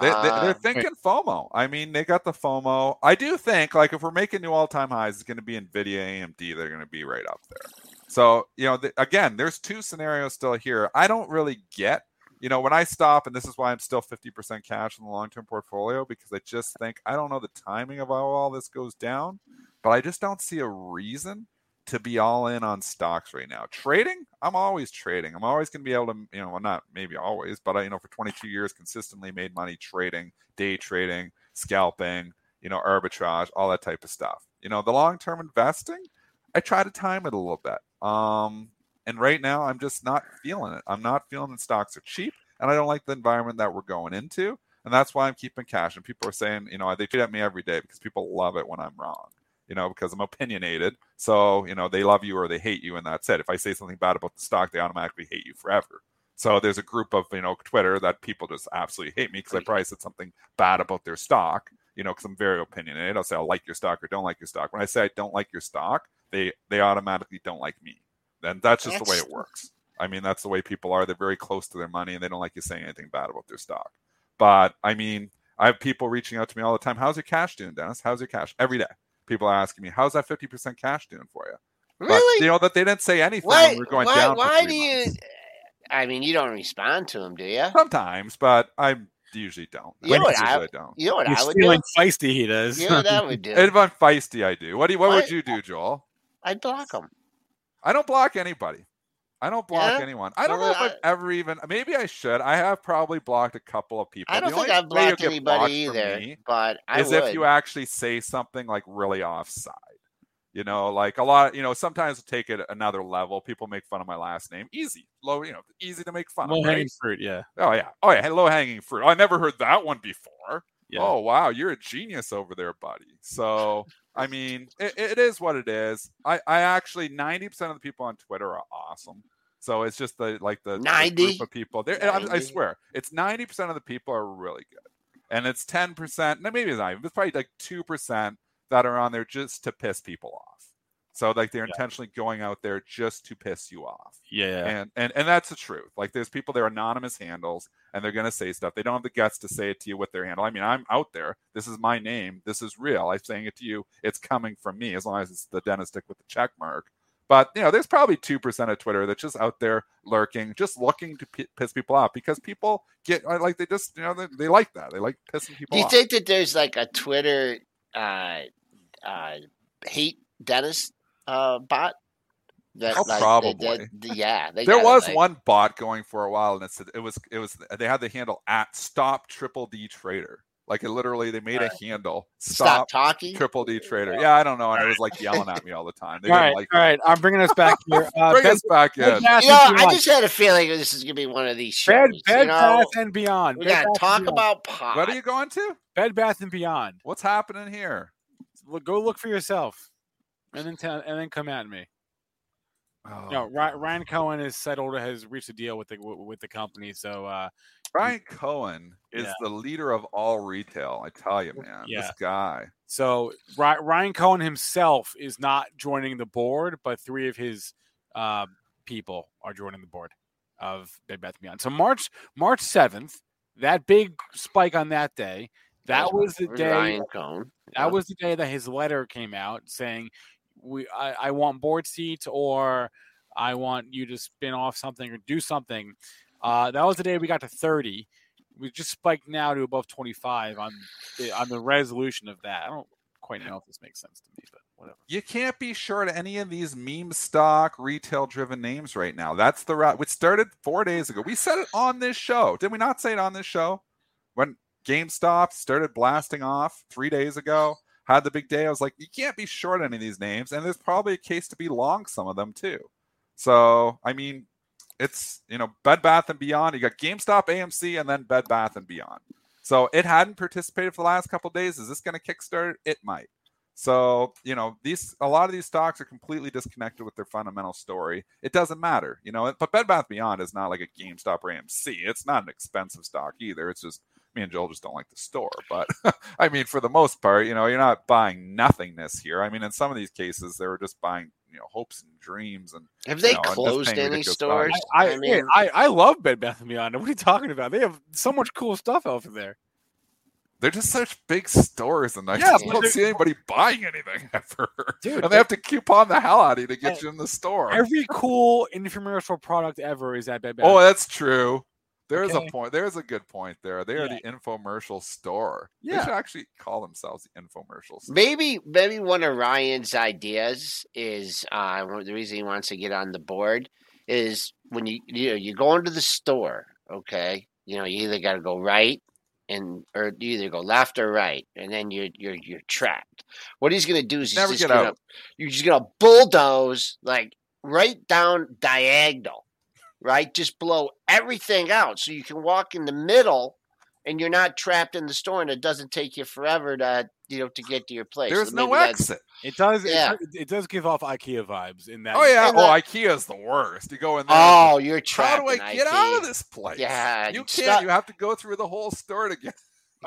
[0.00, 1.48] They, they, are uh, thinking FOMO.
[1.52, 2.96] I mean, they got the FOMO.
[3.02, 6.22] I do think, like, if we're making new all-time highs, it's going to be Nvidia,
[6.22, 6.56] AMD.
[6.56, 7.70] They're going to be right up there.
[8.08, 10.90] So, you know, the, again, there's two scenarios still here.
[10.94, 12.02] I don't really get,
[12.40, 15.10] you know, when I stop, and this is why I'm still 50% cash in the
[15.10, 18.68] long-term portfolio because I just think I don't know the timing of how all this
[18.68, 19.38] goes down,
[19.82, 21.46] but I just don't see a reason
[21.90, 23.66] to be all in on stocks right now.
[23.70, 25.34] Trading, I'm always trading.
[25.34, 27.82] I'm always going to be able to, you know, well, not maybe always, but I,
[27.82, 33.50] you know, for 22 years, consistently made money trading, day trading, scalping, you know, arbitrage,
[33.56, 34.44] all that type of stuff.
[34.62, 36.02] You know, the long term investing,
[36.54, 37.78] I try to time it a little bit.
[38.06, 38.68] Um,
[39.06, 40.82] and right now, I'm just not feeling it.
[40.86, 43.82] I'm not feeling that stocks are cheap, and I don't like the environment that we're
[43.82, 44.58] going into.
[44.84, 45.96] And that's why I'm keeping cash.
[45.96, 48.56] And people are saying, you know, they tweet at me every day because people love
[48.56, 49.28] it when I'm wrong
[49.70, 50.96] you know, because I'm opinionated.
[51.16, 53.38] So, you know, they love you or they hate you, and that's it.
[53.40, 56.02] If I say something bad about the stock, they automatically hate you forever.
[56.34, 59.54] So there's a group of, you know, Twitter that people just absolutely hate me because
[59.54, 63.16] I probably said something bad about their stock, you know, because I'm very opinionated.
[63.16, 64.72] I'll say I'll like your stock or don't like your stock.
[64.72, 68.00] When I say I don't like your stock, they they automatically don't like me.
[68.42, 69.08] And that's just that's...
[69.08, 69.70] the way it works.
[70.00, 71.06] I mean, that's the way people are.
[71.06, 73.46] They're very close to their money and they don't like you saying anything bad about
[73.46, 73.92] their stock.
[74.38, 76.96] But I mean, I have people reaching out to me all the time.
[76.96, 78.00] How's your cash doing, Dennis?
[78.00, 78.54] How's your cash?
[78.58, 78.86] Every day
[79.30, 81.56] people are asking me, "How's that fifty percent cash doing for you?"
[82.06, 82.38] Really?
[82.38, 83.48] But, you know that they didn't say anything.
[83.48, 84.36] Why, we're going why, down.
[84.36, 85.14] Why do months.
[85.14, 85.14] you?
[85.90, 87.66] I mean, you don't respond to them, do you?
[87.72, 88.96] Sometimes, but I
[89.34, 89.94] usually don't.
[90.02, 90.94] You know what I, I, don't.
[90.96, 91.82] You know what You're I would do?
[91.98, 92.80] feisty, he does.
[92.80, 93.50] You know what I would do.
[93.50, 94.76] if I'm feisty, I do.
[94.76, 94.98] What do you?
[94.98, 96.06] What, what would you do, Joel?
[96.42, 97.08] I'd block them.
[97.82, 98.84] I don't block anybody.
[99.42, 100.02] I don't block yeah?
[100.02, 100.32] anyone.
[100.36, 101.58] I don't well, know if I, I've ever even.
[101.68, 102.40] Maybe I should.
[102.40, 104.34] I have probably blocked a couple of people.
[104.34, 106.36] I don't the think I've blocked anybody either.
[106.46, 107.24] But I is would.
[107.24, 109.74] if you actually say something like really offside.
[110.52, 113.40] You know, like a lot, you know, sometimes take it another level.
[113.40, 114.66] People make fun of my last name.
[114.72, 116.64] Easy, low, you know, easy to make fun Low of.
[116.64, 116.72] right?
[116.72, 117.42] hanging fruit, yeah.
[117.56, 117.88] Oh yeah.
[118.02, 118.28] Oh yeah.
[118.28, 119.04] Low hanging fruit.
[119.04, 120.64] I never heard that one before.
[120.90, 121.00] Yeah.
[121.02, 123.16] Oh wow, you're a genius over there, buddy.
[123.20, 126.10] So I mean, it, it is what it is.
[126.24, 129.22] I, I actually ninety percent of the people on Twitter are awesome.
[129.60, 131.14] So it's just the like the, the 90?
[131.26, 131.82] group of people.
[131.82, 134.80] There, I, I swear, it's ninety percent of the people are really good,
[135.30, 136.40] and it's ten percent.
[136.40, 137.04] Maybe it's not even.
[137.04, 138.38] It's probably like two percent
[138.70, 140.69] that are on there just to piss people off.
[141.20, 141.72] So like they're Yeah.
[141.76, 144.18] intentionally going out there just to piss you off.
[144.30, 144.64] Yeah.
[144.66, 145.90] and and and that's the truth.
[145.96, 148.74] Like there's people they're anonymous handles and they're going to say stuff.
[148.74, 150.44] They don't have the guts to say it to you with their handle.
[150.46, 151.36] I mean i'm out there.
[151.54, 152.40] This is my name.
[152.46, 153.08] This is real.
[153.10, 153.84] I'm saying it to you.
[154.02, 156.86] It's coming from me as long as it's the Dennis Dick with the check mark.
[157.28, 161.16] But you know there's probably 2% of twitter that's just out there lurking just looking
[161.18, 164.26] to p- piss people off because people get uh, like they just you know they,
[164.38, 164.90] they like that.
[164.90, 165.90] They like pissing people Do you off.
[165.92, 167.58] think that there's like a Twitter
[167.94, 168.40] uh,
[169.04, 169.36] uh,
[169.86, 170.92] hate dentist
[171.30, 171.94] uh, bot?
[172.76, 173.66] That, Oh, like, that- probably.
[173.78, 176.70] that- yeah, they there gotta, was like- one bot going for a while and it
[176.70, 180.84] said it was it was they had the handle at stop triple d trader like
[180.84, 183.34] it literally they made a handle Stop stop talking.
[183.34, 184.14] Triple D Trader.
[184.20, 184.72] Yeah, I don't know.
[184.72, 186.20] And it was like yelling at me all the time.
[186.22, 187.00] They all didn't right, like all right.
[187.04, 188.08] I'm bringing us back here.
[188.16, 189.22] Uh, Bring Bed- us back Bed in.
[189.24, 191.74] Bath You know, I just had a feeling this is gonna be one of these
[191.74, 192.22] shows.
[192.24, 192.78] Bed, you know?
[192.78, 193.58] Bath and Beyond.
[193.58, 194.96] we Bed gotta talk about pot.
[194.96, 195.76] What are you going to?
[195.96, 197.00] Bed Bath and Beyond.
[197.02, 198.12] What's happening here?
[198.64, 199.89] Look, go look for yourself,
[200.54, 201.86] and then tell, and then come at me.
[203.06, 206.48] Oh, No, Ryan, Ryan Cohen has settled, has reached a deal with the with the
[206.48, 206.92] company.
[206.92, 207.48] So uh,
[207.94, 209.32] Ryan Cohen is Yeah.
[209.40, 211.02] the leader of all retail.
[211.04, 211.84] I tell you, man.
[211.86, 212.02] Yeah.
[212.02, 212.66] This guy.
[212.86, 217.72] So Ryan Cohen himself is not joining the board, but three of his
[218.14, 218.46] uh,
[218.84, 220.12] people are joining the board
[220.58, 221.60] of Bed Bath Beyond.
[221.62, 223.18] So March March seventh,
[223.56, 225.48] that big spike on that day,
[225.86, 226.70] that was the day.
[226.70, 227.52] Ryan Cohen.
[227.76, 230.10] That was the day that his letter came out saying,
[230.62, 232.90] "We I, I want board seats or
[233.36, 235.94] I want you to spin off something or do something."
[236.42, 238.08] Uh, that was the day we got to thirty.
[238.58, 240.72] We just spiked now to above twenty-five on
[241.18, 242.64] the, on the resolution of that.
[242.64, 242.86] I don't
[243.20, 244.98] quite know if this makes sense to me, but whatever.
[245.08, 249.34] You can't be short of any of these meme stock, retail driven names right now.
[249.34, 249.98] That's the route.
[249.98, 251.22] Which started four days ago.
[251.24, 252.56] We said it on this show.
[252.58, 253.82] Did we not say it on this show?
[254.34, 258.66] When GameStop started blasting off three days ago, had the big day.
[258.66, 260.52] I was like, you can't be short any of these names.
[260.52, 262.78] And there's probably a case to be long some of them too.
[263.36, 264.46] So, I mean,
[264.98, 266.74] it's, you know, Bed Bath and Beyond.
[266.74, 269.20] You got GameStop, AMC, and then Bed Bath and Beyond.
[269.62, 271.78] So it hadn't participated for the last couple days.
[271.78, 272.74] Is this going to kickstart?
[272.84, 273.28] It might.
[273.74, 277.72] So, you know, these a lot of these stocks are completely disconnected with their fundamental
[277.72, 278.26] story.
[278.42, 279.54] It doesn't matter, you know.
[279.58, 281.96] But Bed Bath Beyond is not like a GameStop or AMC.
[282.04, 283.70] It's not an expensive stock either.
[283.70, 284.02] It's just
[284.34, 285.50] me and Joel just don't like the store.
[285.68, 285.88] But
[286.38, 289.42] I mean, for the most part, you know, you're not buying nothingness here.
[289.42, 292.20] I mean, in some of these cases, they were just buying, you know, hopes and
[292.20, 294.72] dreams and Have they No, I'm closed any stores?
[294.72, 294.84] prices.
[294.94, 296.94] I, I, mean, I, I love Bed Bath and Beyond.
[296.96, 297.72] What are you talking about?
[297.72, 299.56] They have so much cool stuff over there.
[300.60, 304.68] they're just such big stores, and I Yeah, just don't see anybody buying anything ever.
[305.02, 307.16] Dude, and they have to coupon the hell out of you to get you in
[307.16, 307.72] the store.
[307.72, 310.66] Every cool infomercial product ever is at Bed Bath.
[310.66, 311.64] Oh, that's true.
[312.10, 312.46] There's Okay.
[312.46, 312.72] a point.
[312.72, 313.84] There's a good point there.
[313.84, 314.18] They are Yeah.
[314.22, 315.70] the infomercial store.
[315.82, 318.14] They should actually call themselves the infomercial store.
[318.14, 323.12] Maybe maybe one of Ryan's ideas is uh, the reason he wants to get on
[323.12, 323.70] the board
[324.06, 328.18] is when you you know you go into the store, okay, you know you either
[328.18, 329.00] got to go right
[329.48, 333.24] and or you either go left or right, and then you're you're you're trapped.
[333.60, 334.98] What he's gonna do is he's Never just get gonna out.
[335.38, 339.44] you're just gonna bulldoze like right down diagonal,
[340.00, 340.32] right?
[340.32, 343.56] Just blow everything out so you can walk in the middle
[344.06, 347.38] and you're not trapped in the store and it doesn't take you forever to you
[347.38, 348.32] know to get to your place.
[348.32, 349.18] There's So no exit.
[349.44, 349.84] It does.
[349.84, 350.14] Yeah.
[350.14, 352.16] It, it does give off IKEA vibes in that.
[352.16, 352.48] Oh yeah.
[352.48, 353.92] and Oh, that- IKEA's the worst.
[353.92, 354.36] You go in there.
[354.38, 355.42] Oh, you're how trapped.
[355.42, 356.78] do I in get out of this place?
[356.78, 357.66] Yeah, you can't.
[357.68, 359.54] not- You have to go through the whole store to get.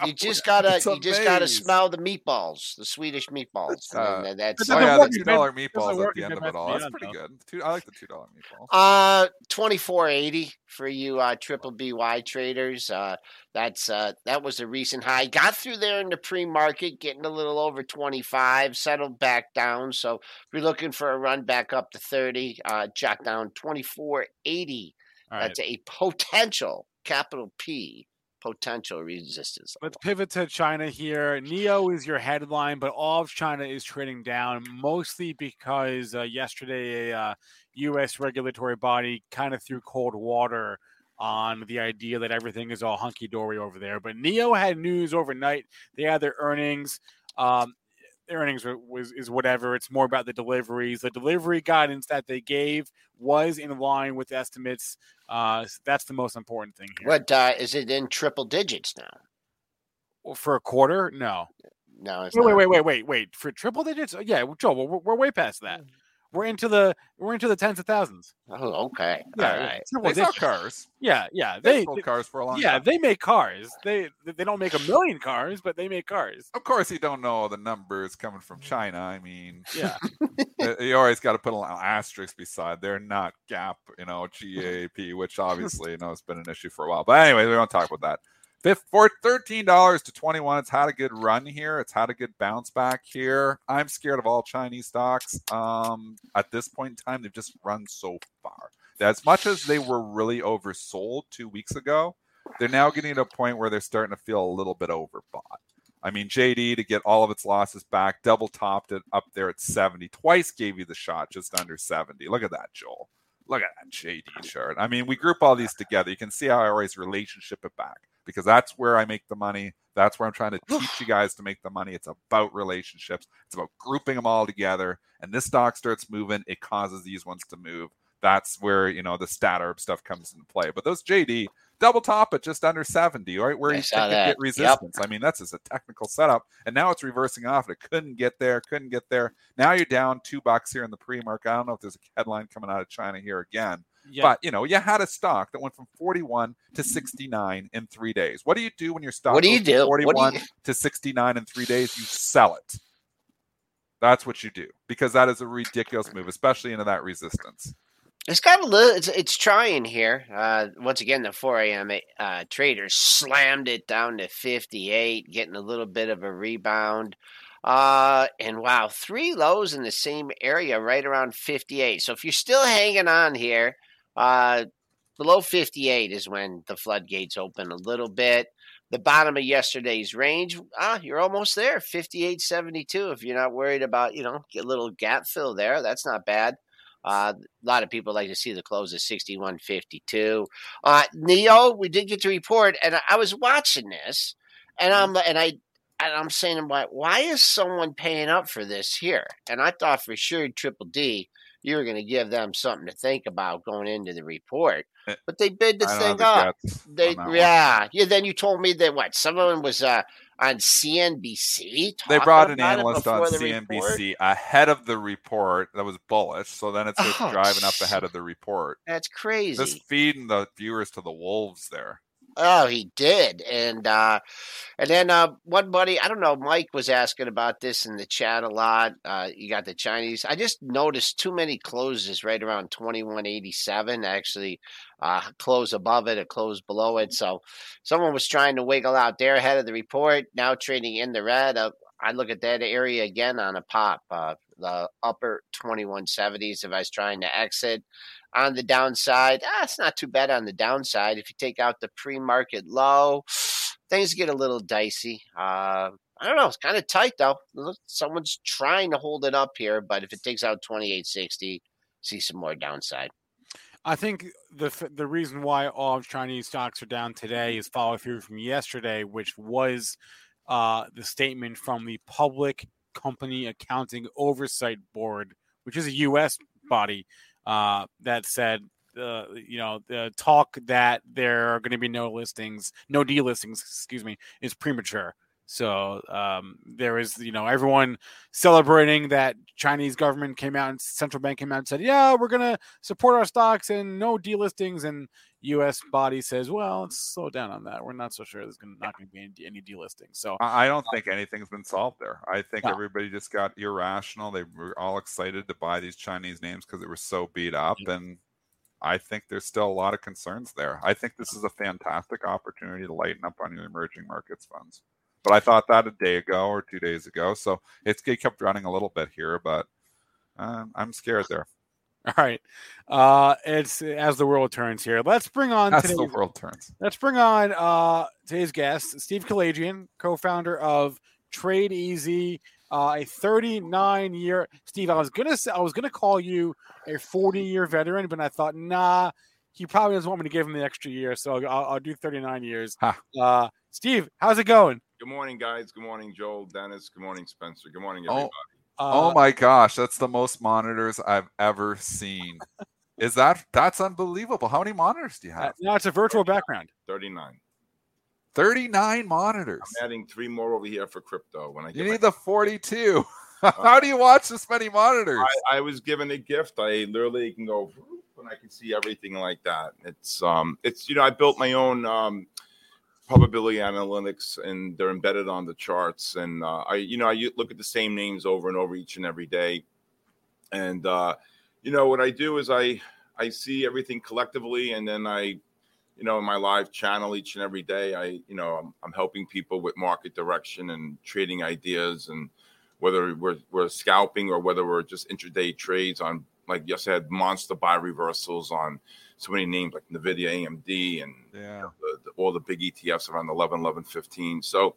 [0.06, 3.94] You just gotta It's you just gotta smell the meatballs, the Swedish meatballs.
[3.96, 6.56] Uh, and that's Oh yeah, the two Bed- meatballs at the end of Bed it
[6.56, 6.72] all.
[6.80, 7.40] That's pretty good.
[7.46, 8.68] Two, I like the two dollar meatballs.
[8.72, 12.90] Uh, twenty four eighty for you uh triple BY traders.
[12.90, 13.18] Uh,
[13.54, 15.28] that's uh that was a recent high.
[15.28, 19.54] Got through there in the pre market, getting a little over twenty five, settled back
[19.54, 19.94] down.
[19.94, 23.84] So if you're looking for a run back up to thirty, uh, jot down twenty
[23.84, 24.96] four eighty.
[25.32, 25.48] All right.
[25.50, 28.08] That's a potential capital P
[28.44, 29.78] potential resistance.
[29.82, 31.40] Let's pivot to China here.
[31.42, 37.12] Nio is your headline, but all of China is trading down, mostly because uh, yesterday
[37.12, 37.34] a uh,
[37.76, 38.20] U.S.
[38.20, 40.78] regulatory body kind of threw cold water
[41.18, 44.02] on the idea that everything is all hunky dory over there.
[44.02, 45.66] But Nio had news overnight.
[45.96, 47.00] They had their earnings.
[47.38, 47.74] Um,
[48.30, 49.76] earnings was is whatever.
[49.76, 51.02] It's more about the deliveries.
[51.02, 54.98] The delivery guidance that they gave was in line with estimates.
[55.30, 57.08] Uh, that's the most important thing here.
[57.08, 60.34] What uh, is it in triple digits now?
[60.36, 61.12] For a quarter?
[61.14, 61.48] No.
[62.00, 62.58] No, it's Wait, wait, not.
[62.58, 63.36] wait, wait, wait, wait.
[63.36, 64.16] For triple digits?
[64.24, 65.82] Yeah, Joe, we're, we're way past that.
[66.34, 68.34] We're into the we're into the tens of thousands.
[68.50, 69.24] Oh, okay.
[69.38, 69.84] Yeah, All right.
[69.88, 70.88] triple They sell cars.
[71.00, 71.60] Yeah, yeah.
[71.62, 72.84] They They, sold cars for a long yeah, time.
[72.86, 73.70] they make cars.
[73.84, 76.50] They they don't make a million cars, but they make cars.
[76.56, 79.00] Of course, you don't know the numbers coming from China.
[79.00, 79.96] I mean, Yeah.
[80.80, 82.82] you always got to put an asterisk beside.
[82.82, 86.86] They're not Gap, you know, GAP, which obviously you know has been an issue for
[86.86, 87.04] a while.
[87.04, 88.20] But anyway, we don't talk about that.
[88.64, 91.80] For thirteen dollars to twenty one, it's had a good run here.
[91.82, 93.60] It's had a good bounce back here.
[93.68, 95.38] I'm scared of all Chinese stocks.
[95.52, 98.70] Um, at this point in time, they've just run so far.
[99.00, 102.16] That as much as they were really oversold two weeks ago,
[102.58, 105.60] they're now getting to a point where they're starting to feel a little bit overbought.
[106.02, 109.50] I mean, JD to get all of its losses back, double topped it up there
[109.50, 110.08] at 70.
[110.08, 112.30] Twice gave you the shot just under 70.
[112.30, 113.10] Look at that, Joel.
[113.48, 114.78] Look at that JD chart.
[114.80, 116.10] I mean, we group all these together.
[116.10, 119.36] You can see how I always relationship it back because that's where I make the
[119.36, 119.74] money.
[119.96, 121.94] That's where I'm trying to teach you guys to make the money.
[121.94, 123.28] It's about relationships.
[123.46, 125.00] It's about grouping them all together.
[125.22, 127.92] And this stock starts moving, it causes these ones to move.
[128.22, 130.72] That's where you know the stat arb stuff comes into play.
[130.74, 131.48] But those JD
[131.80, 133.60] double top at just under 70, right?
[133.60, 134.26] Where I you saw can that.
[134.28, 134.80] get Yep.
[134.80, 134.98] resistance.
[135.00, 136.44] I mean, that's just a technical setup.
[136.66, 137.70] And now it's reversing off.
[137.70, 139.34] It couldn't get there, couldn't get there.
[139.58, 141.50] Now you're down two bucks here in the pre-market.
[141.52, 143.84] I don't know if there's a headline coming out of China here again.
[144.10, 144.24] Yeah.
[144.24, 148.14] But you know, you had a stock that went from 41 to 69 in three
[148.14, 148.42] days.
[148.44, 149.88] What do you do when your stock What do goes you from do?
[149.88, 151.98] What do 41 you- to 69 in three days?
[151.98, 152.80] You sell it.
[154.02, 157.74] That's what you do because that is a ridiculous move, especially into that resistance.
[158.28, 158.96] It's got a little.
[158.96, 160.26] It's, it's trying here.
[160.34, 161.92] Uh, once again, the 4 a.m.
[162.20, 167.16] Uh, traders slammed it down to 58, getting a little bit of a rebound.
[167.64, 172.02] Uh, and wow, three lows in the same area, right around 58.
[172.02, 173.76] So if you're still hanging on here,
[174.16, 174.66] uh,
[175.18, 178.48] below 58 is when the floodgates open a little bit.
[178.92, 183.12] The bottom of yesterday's range, ah, you're almost there, 58.72.
[183.12, 186.26] If you're not worried about, you know, get a little gap fill there, that's not
[186.26, 186.56] bad.
[187.04, 190.46] Uh, a lot of people like to see the close of 61.52.
[190.84, 194.36] Uh, Nio, we did get the report, and I- I was watching this,
[194.80, 195.54] and I'm and I
[196.00, 199.28] and I'm saying, why why is someone paying up for this here?
[199.50, 201.30] And I thought for sure Triple D,
[201.64, 205.16] you were going to give them something to think about going into the report, Eh,
[205.26, 206.56] but they bid the thing up.
[206.88, 207.36] They that one.
[207.36, 208.06] yeah yeah.
[208.06, 210.04] Then you told me that what someone was uh,
[210.40, 211.96] on CNBC.
[212.08, 213.98] They brought an analyst on the report?
[213.98, 217.74] CNBC ahead of the report that was bullish, so then it's just Oh, driving up
[217.82, 218.80] ahead of the report.
[218.88, 219.64] That's crazy.
[219.64, 222.02] Just feeding the viewers to the wolves there.
[222.36, 224.20] Oh, he did, and uh,
[224.80, 228.08] and then uh, one buddy, I don't know, Mike was asking about this in the
[228.08, 228.94] chat a lot.
[229.06, 230.26] Uh, you got the Chinese.
[230.26, 234.04] I just noticed too many closes right around twenty one eighty seven.
[234.04, 234.60] Actually,
[235.00, 237.14] uh, close above it, a close below it.
[237.14, 237.42] So
[237.84, 240.26] someone was trying to wiggle out there ahead of the report.
[240.34, 241.56] Now trading in the red.
[241.58, 244.02] Uh, I look at that area again on a pop.
[244.10, 246.64] Uh, the upper twenty one seventies.
[246.64, 247.84] If I was trying to exit
[248.36, 251.18] on the downside, ah, it's not too bad on the downside.
[251.18, 253.24] If you take out the pre-market low,
[253.90, 255.22] things get a little dicey.
[255.38, 256.48] Uh, I don't know.
[256.48, 257.38] It's kind of tight though.
[257.86, 261.62] Someone's trying to hold it up here, but if it takes out twenty eight sixty,
[262.02, 263.10] see some more downside.
[263.86, 268.22] I think the the reason why all Chinese stocks are down today is follow through
[268.22, 269.98] from yesterday, which was
[270.48, 276.38] uh, the statement from the Public Company Accounting Oversight Board, which is a U.S.
[276.70, 277.06] body
[277.46, 278.62] uh, that said,
[278.98, 283.60] uh, you know, the talk that there are going to be no listings, no delistings,
[283.60, 285.16] excuse me, is premature.
[285.46, 287.98] So um, there is, you know, everyone
[288.32, 292.28] celebrating that Chinese government came out and central bank came out and said, yeah, we're
[292.30, 294.84] going to support our stocks and no delistings.
[294.86, 295.08] And
[295.42, 295.82] U.S.
[295.92, 297.84] body says, well, let's slow down on that.
[297.84, 300.14] We're not so sure there's gonna, not going to be any, any delistings.
[300.14, 302.20] So I don't think anything's been solved there.
[302.28, 302.72] I think No.
[302.72, 304.32] everybody just got irrational.
[304.32, 307.78] They were all excited to buy these Chinese names because they were so beat up.
[307.86, 308.18] And
[308.82, 310.80] I think there's still a lot of concerns there.
[310.84, 314.82] I think this is a fantastic opportunity to lighten up on your emerging markets funds.
[315.24, 317.34] But I thought that a day ago or two days ago.
[317.34, 319.68] So it's it kept running a little bit here, but
[320.38, 321.48] um, I'm scared there.
[322.06, 322.42] all right,
[322.90, 325.02] uh, it's as the world turns here.
[325.06, 326.74] Let's bring on today's the world turns.
[326.82, 331.00] Let's bring on uh, today's guest, Steve Kalayjian, co-founder of
[331.34, 332.42] TradeEZ,
[332.72, 334.50] uh, a 39 year.
[334.66, 336.54] Steve, I was gonna say, I was gonna call you
[336.88, 339.12] a 40 year veteran, but I thought, nah,
[339.54, 341.96] he probably doesn't want me to give him the extra year, so I'll, I'll do
[341.96, 342.76] 39 years.
[342.82, 343.00] Ha.
[343.18, 344.82] Uh, Steve, how's it going?
[345.04, 345.74] Good morning, guys.
[345.74, 346.88] Good morning, Joel, Dennis.
[346.88, 347.68] Good morning, Spencer.
[347.68, 348.12] Good morning, Oh.
[348.14, 348.32] everybody.
[348.80, 352.40] Uh, oh my gosh, that's the most monitors I've ever seen.
[352.98, 354.48] Is that that's unbelievable?
[354.48, 355.56] How many monitors do you uh, have?
[355.60, 356.70] no, it's a virtual background.
[356.88, 357.38] 39.
[358.34, 359.60] 39 monitors.
[359.82, 361.52] I'm adding three more over here for crypto.
[361.52, 363.04] When I You get my- need the 42.
[363.42, 365.20] How do you watch this many monitors?
[365.52, 366.54] I, I was given a gift.
[366.60, 367.74] I literally can go
[368.18, 369.74] and I can see everything like that.
[369.84, 372.26] It's um, it's you know, I built my own um,
[373.14, 376.16] probability analytics, and they're embedded on the charts.
[376.16, 378.98] And uh, I, you know, I look at the same names over and over each
[378.98, 379.64] and every day.
[380.52, 381.16] And uh,
[381.62, 382.82] you know, what I do is I
[383.18, 387.44] I see everything collectively, and then I, you know, in my live channel each and
[387.44, 392.10] every day, I, you know, I'm, I'm helping people with market direction and trading ideas
[392.10, 392.30] and
[392.80, 397.10] whether we're, we're scalping or whether we're just intraday trades on like yes I had
[397.10, 398.78] monster buy reversals on
[399.24, 401.64] so many names like nvidia amd and yeah.
[401.80, 404.76] the, the, all the big etfs around 11 11 15 so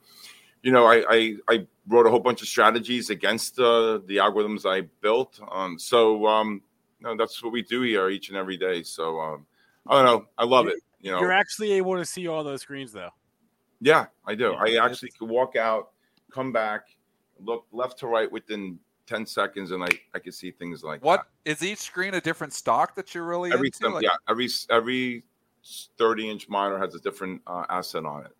[0.62, 4.64] you know i i, I wrote a whole bunch of strategies against uh, the algorithms
[4.64, 6.62] i built um, so um
[7.00, 9.46] you know, that's what we do here each and every day so um
[9.86, 12.62] i don't know i love it you know You're actually able to see all those
[12.62, 13.10] screens though.
[13.80, 14.56] yeah, I do.
[14.66, 15.90] Yeah, I actually could walk out,
[16.32, 16.82] come back,
[17.38, 21.26] look left to right within 10 seconds, and I, I could see things like What
[21.44, 23.52] is each screen a different stock that you're really.
[23.52, 23.88] Every, into?
[23.88, 25.24] Like yeah, every, every
[25.98, 28.32] 30 inch monitor has a different uh, asset on it.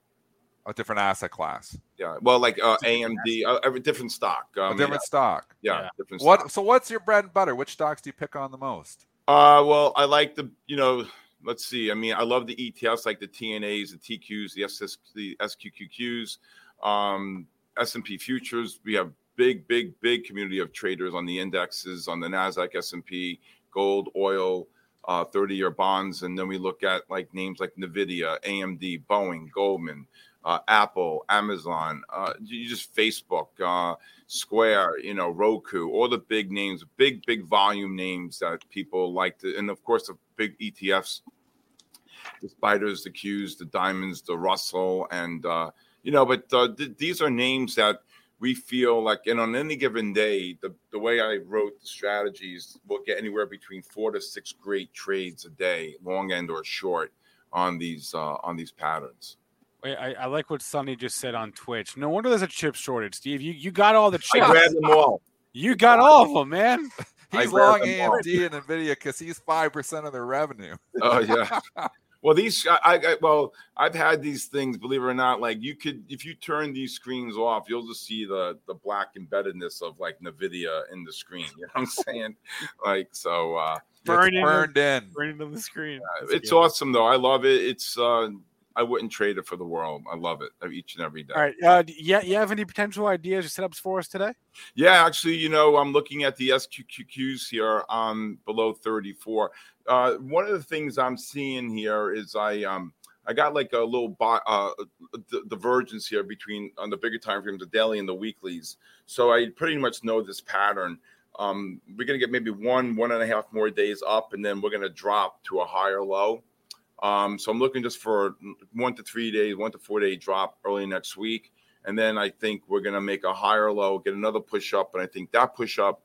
[0.67, 2.19] a different asset class, Yeah.
[2.21, 4.49] Well, like uh, AMD, uh, every different stock.
[4.57, 5.55] a Um, different stock.
[5.63, 5.89] yeah, Yeah.
[5.97, 6.41] different What?
[6.41, 6.51] stock.
[6.51, 7.55] So what's your bread and butter?
[7.55, 9.07] Which stocks do you pick on the most?
[9.29, 11.07] Uh, well, I like the, you know,
[11.45, 11.91] let's see.
[11.91, 16.39] I mean, I love the ETFs like the TNAs, the TQs, the SS, the SQQQs,
[16.83, 17.47] um,
[17.79, 18.81] S&P futures.
[18.85, 23.39] We have big, big, big community of traders on the indexes, on the Nasdaq, S&P,
[23.71, 24.67] gold, oil,
[25.07, 30.07] uh, 30-year bonds, and then we look at like names like Nvidia, AMD, Boeing, Goldman,
[30.45, 33.95] uh, Apple, Amazon, uh, you just Facebook, uh,
[34.27, 39.39] Square, you know, Roku, all the big names, big, big volume names that people like
[39.39, 41.21] to, and of course the big ETFs,
[42.43, 45.71] the spiders, the Qs, the diamonds, the Russell, and uh,
[46.03, 48.01] you know, but th- these are names that
[48.39, 52.79] we feel like, and on any given day, the, the way I wrote the strategies,
[52.87, 57.13] we'll get anywhere between four to six great trades a day, long end or short,
[57.53, 59.39] on these uh, on these patterns.
[59.83, 61.97] Wait, I, I like what Sonny just said on Twitch.
[61.97, 63.41] No wonder there's a chip shortage, Steve.
[63.41, 64.51] You you got all the I chips.
[64.51, 65.23] grabbed them all.
[65.53, 66.91] You got all of them, man.
[67.33, 68.19] He's grabbed long them all.
[68.19, 70.77] AMD and Nvidia because he's five percent of their revenue.
[71.03, 71.61] Oh yeah.
[72.27, 74.77] Well, these I, I well, I've had these things.
[74.77, 78.05] Believe it or not, like you could, if you turn these screens off, you'll just
[78.05, 81.47] see the the black embeddedness of like Nvidia in the screen.
[81.57, 82.37] You know what I'm saying?
[82.85, 85.11] like so, uh, Burn it's in burned in.
[85.17, 86.01] Right into the screen.
[86.29, 87.07] it's awesome though.
[87.07, 87.63] I love it.
[87.63, 88.31] It's uh,
[88.77, 90.05] I wouldn't trade it for the world.
[90.11, 91.33] I love it each and every day.
[91.35, 91.55] All right.
[91.65, 94.33] Uh, yeah, you have any potential ideas or setups for us today?
[94.75, 99.51] Yeah, actually, you know, I'm looking at the SQQQs here on below 34.
[99.89, 102.93] Uh, one of the things I'm seeing here is I um
[103.27, 104.71] I got like a little bo- uh,
[105.31, 108.77] d- divergence here between on the bigger time frames, the daily and the weeklies.
[109.07, 110.99] So I pretty much know this pattern.
[111.39, 114.61] Um, we're gonna get maybe one one and a half more days up, and then
[114.61, 116.43] we're gonna drop to a higher low.
[117.03, 118.37] Um, so I'm looking just for
[118.73, 121.53] one to three days, one to four day drop early next week.
[121.85, 124.95] And then I think we're going to make a higher low, get another push up.
[124.95, 126.03] And I think that push up,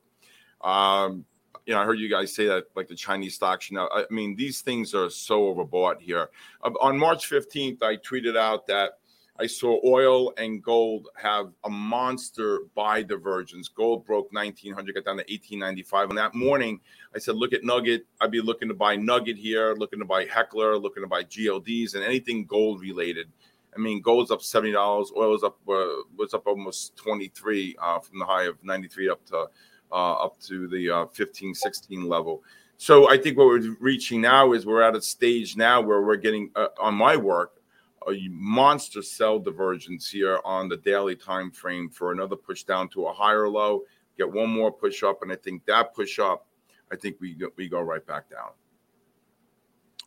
[0.62, 1.26] um,
[1.66, 4.06] you know, I heard you guys say that like the Chinese stocks, you know, I
[4.10, 6.30] mean, these things are so overbought here.
[6.64, 9.00] Uh, on March 15th, I tweeted out that
[9.42, 13.68] I saw oil and gold have a monster buy divergence.
[13.68, 16.10] Gold broke 1900, got down to 1895.
[16.10, 16.80] And that morning,
[17.16, 18.06] I said, look at Nugget.
[18.22, 21.96] I'd be looking to buy Nugget here, looking to buy Hecla, looking to buy GLDs
[21.96, 23.30] and anything gold related.
[23.76, 25.12] I mean, gold's up seventy dollars.
[25.18, 28.90] Oil is up uh, was up almost twenty three uh, from the high of ninety
[28.90, 29.48] three up to
[29.92, 32.44] uh, up to the uh, 15, 16 level.
[32.78, 36.16] So I think what we're reaching now is we're at a stage now where we're
[36.16, 37.61] getting uh, on my work
[38.08, 43.06] a monster sell divergence here on the daily time frame for another push down to
[43.08, 43.84] a higher low.
[44.18, 46.48] Get one more push up, and I think that push up,
[46.92, 48.52] I think we go, we go right back down.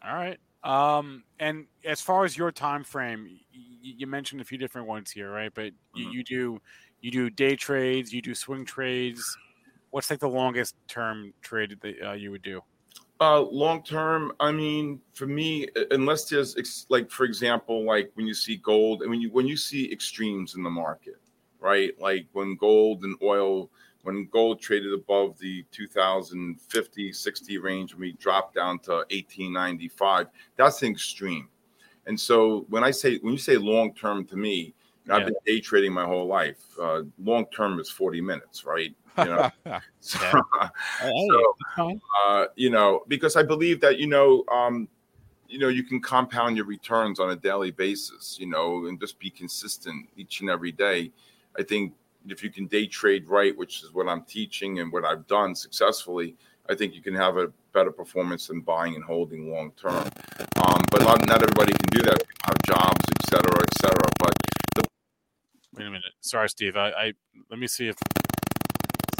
[0.02, 0.38] All right.
[0.62, 5.10] Um, and as far as your time frame, y- you mentioned a few different ones
[5.10, 5.52] here, right?
[5.52, 6.18] But you, Mhm.
[6.18, 6.60] you do
[7.00, 9.38] you do day trades, you do swing trades.
[9.90, 12.62] What's like the longest term trade that uh, you would do?
[13.20, 18.26] Uh, long term, I mean, for me, unless there's ex- like, for example, like when
[18.26, 21.20] you see gold, and when you when you see extremes in the market,
[21.60, 21.98] right?
[22.00, 23.70] Like when gold and oil,
[24.02, 30.82] when gold traded above the 2050, 60 range, and we dropped down to 1895, that's
[30.82, 31.48] an extreme.
[32.06, 34.74] And so when I say when you say long term to me,
[35.08, 36.58] I've been day trading my whole life.
[36.80, 38.94] Uh, long term is 40 minutes, right?
[39.18, 39.50] You know,
[40.00, 40.18] so,
[41.00, 41.28] Hey,
[41.76, 44.88] So- uh, you know, because I believe that you know, um,
[45.48, 49.18] you know, you can compound your returns on a daily basis, you know, and just
[49.18, 51.12] be consistent each and every day.
[51.58, 51.92] I think
[52.28, 55.54] if you can day trade right, which is what I'm teaching and what I've done
[55.54, 56.34] successfully,
[56.68, 60.08] I think you can have a better performance than buying and holding long term.
[60.56, 62.26] Um, but not, not everybody can do that.
[62.26, 64.08] People have jobs, et cetera, et cetera.
[64.18, 64.34] But
[65.76, 66.12] Wait a minute.
[66.20, 66.76] Sorry, Steve.
[66.76, 67.12] I, I
[67.50, 67.96] let me see if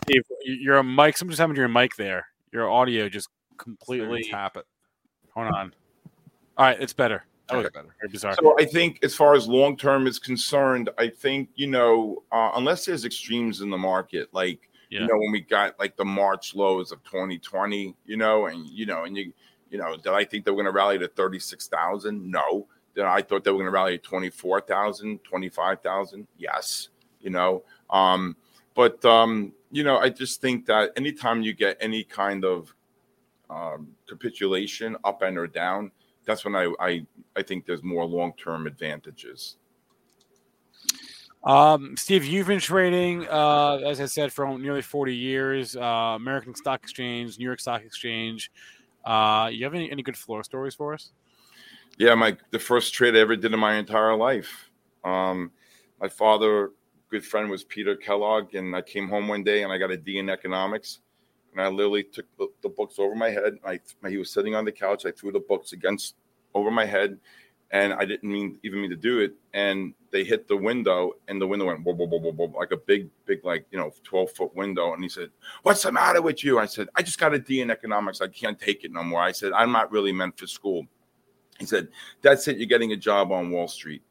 [0.04, 1.16] Steve, y- you're a mic.
[1.16, 2.26] Something just happened to your mic there.
[2.52, 4.24] Your audio just completely.
[4.30, 4.66] tap it.
[5.34, 5.74] Hold on.
[6.56, 7.24] All right, it's better.
[7.48, 7.94] That was Okay, better.
[8.00, 8.34] very bizarre.
[8.40, 12.52] So I think, as far as long term is concerned, I think you know, uh,
[12.54, 15.00] unless there's extremes in the market, like Yeah.
[15.00, 18.86] you know, when we got like the March lows of 2020, you know, and you
[18.86, 19.32] know, and you,
[19.70, 22.30] you know, did I think they were going to rally to 36,000?
[22.30, 22.66] No.
[22.94, 26.28] Did I thought they were going to rally to 24,000, 25,000?
[26.38, 26.90] Yes.
[27.20, 28.36] You know, um,
[28.74, 32.74] but um, you know, I just think that anytime you get any kind of
[33.50, 35.90] um, capitulation, up and or down,
[36.24, 37.06] that's when I I,
[37.36, 39.56] I think there's more long term advantages.
[41.44, 45.76] Um, Steve, you've been trading, uh, as I said, for nearly 40 years.
[45.76, 48.50] Uh, American Stock Exchange, New York Stock Exchange.
[49.04, 51.10] Uh, you have any, any good floor stories for us?
[51.98, 54.70] Yeah, my the first trade I ever did in my entire life.
[55.04, 55.52] Um,
[56.00, 56.70] my father,
[57.10, 59.96] good friend, was Peter Kellogg, and I came home one day and I got a
[59.96, 61.00] D in economics,
[61.52, 63.58] and I literally took the, the books over my head.
[63.64, 65.06] I he was sitting on the couch.
[65.06, 66.16] I threw the books against
[66.54, 67.18] over my head,
[67.70, 69.34] and I didn't mean even mean to do it.
[69.52, 72.72] And they hit the window, and the window went whoa, whoa, whoa, whoa, whoa, like
[72.72, 74.94] a big, big, like you know, twelve foot window.
[74.94, 75.30] And he said,
[75.62, 78.20] "What's the matter with you?" I said, "I just got a D in economics.
[78.20, 80.86] I can't take it no more." I said, "I'm not really meant for school."
[81.58, 81.88] He said,
[82.22, 82.58] "That's it.
[82.58, 84.02] You're getting a job on Wall Street."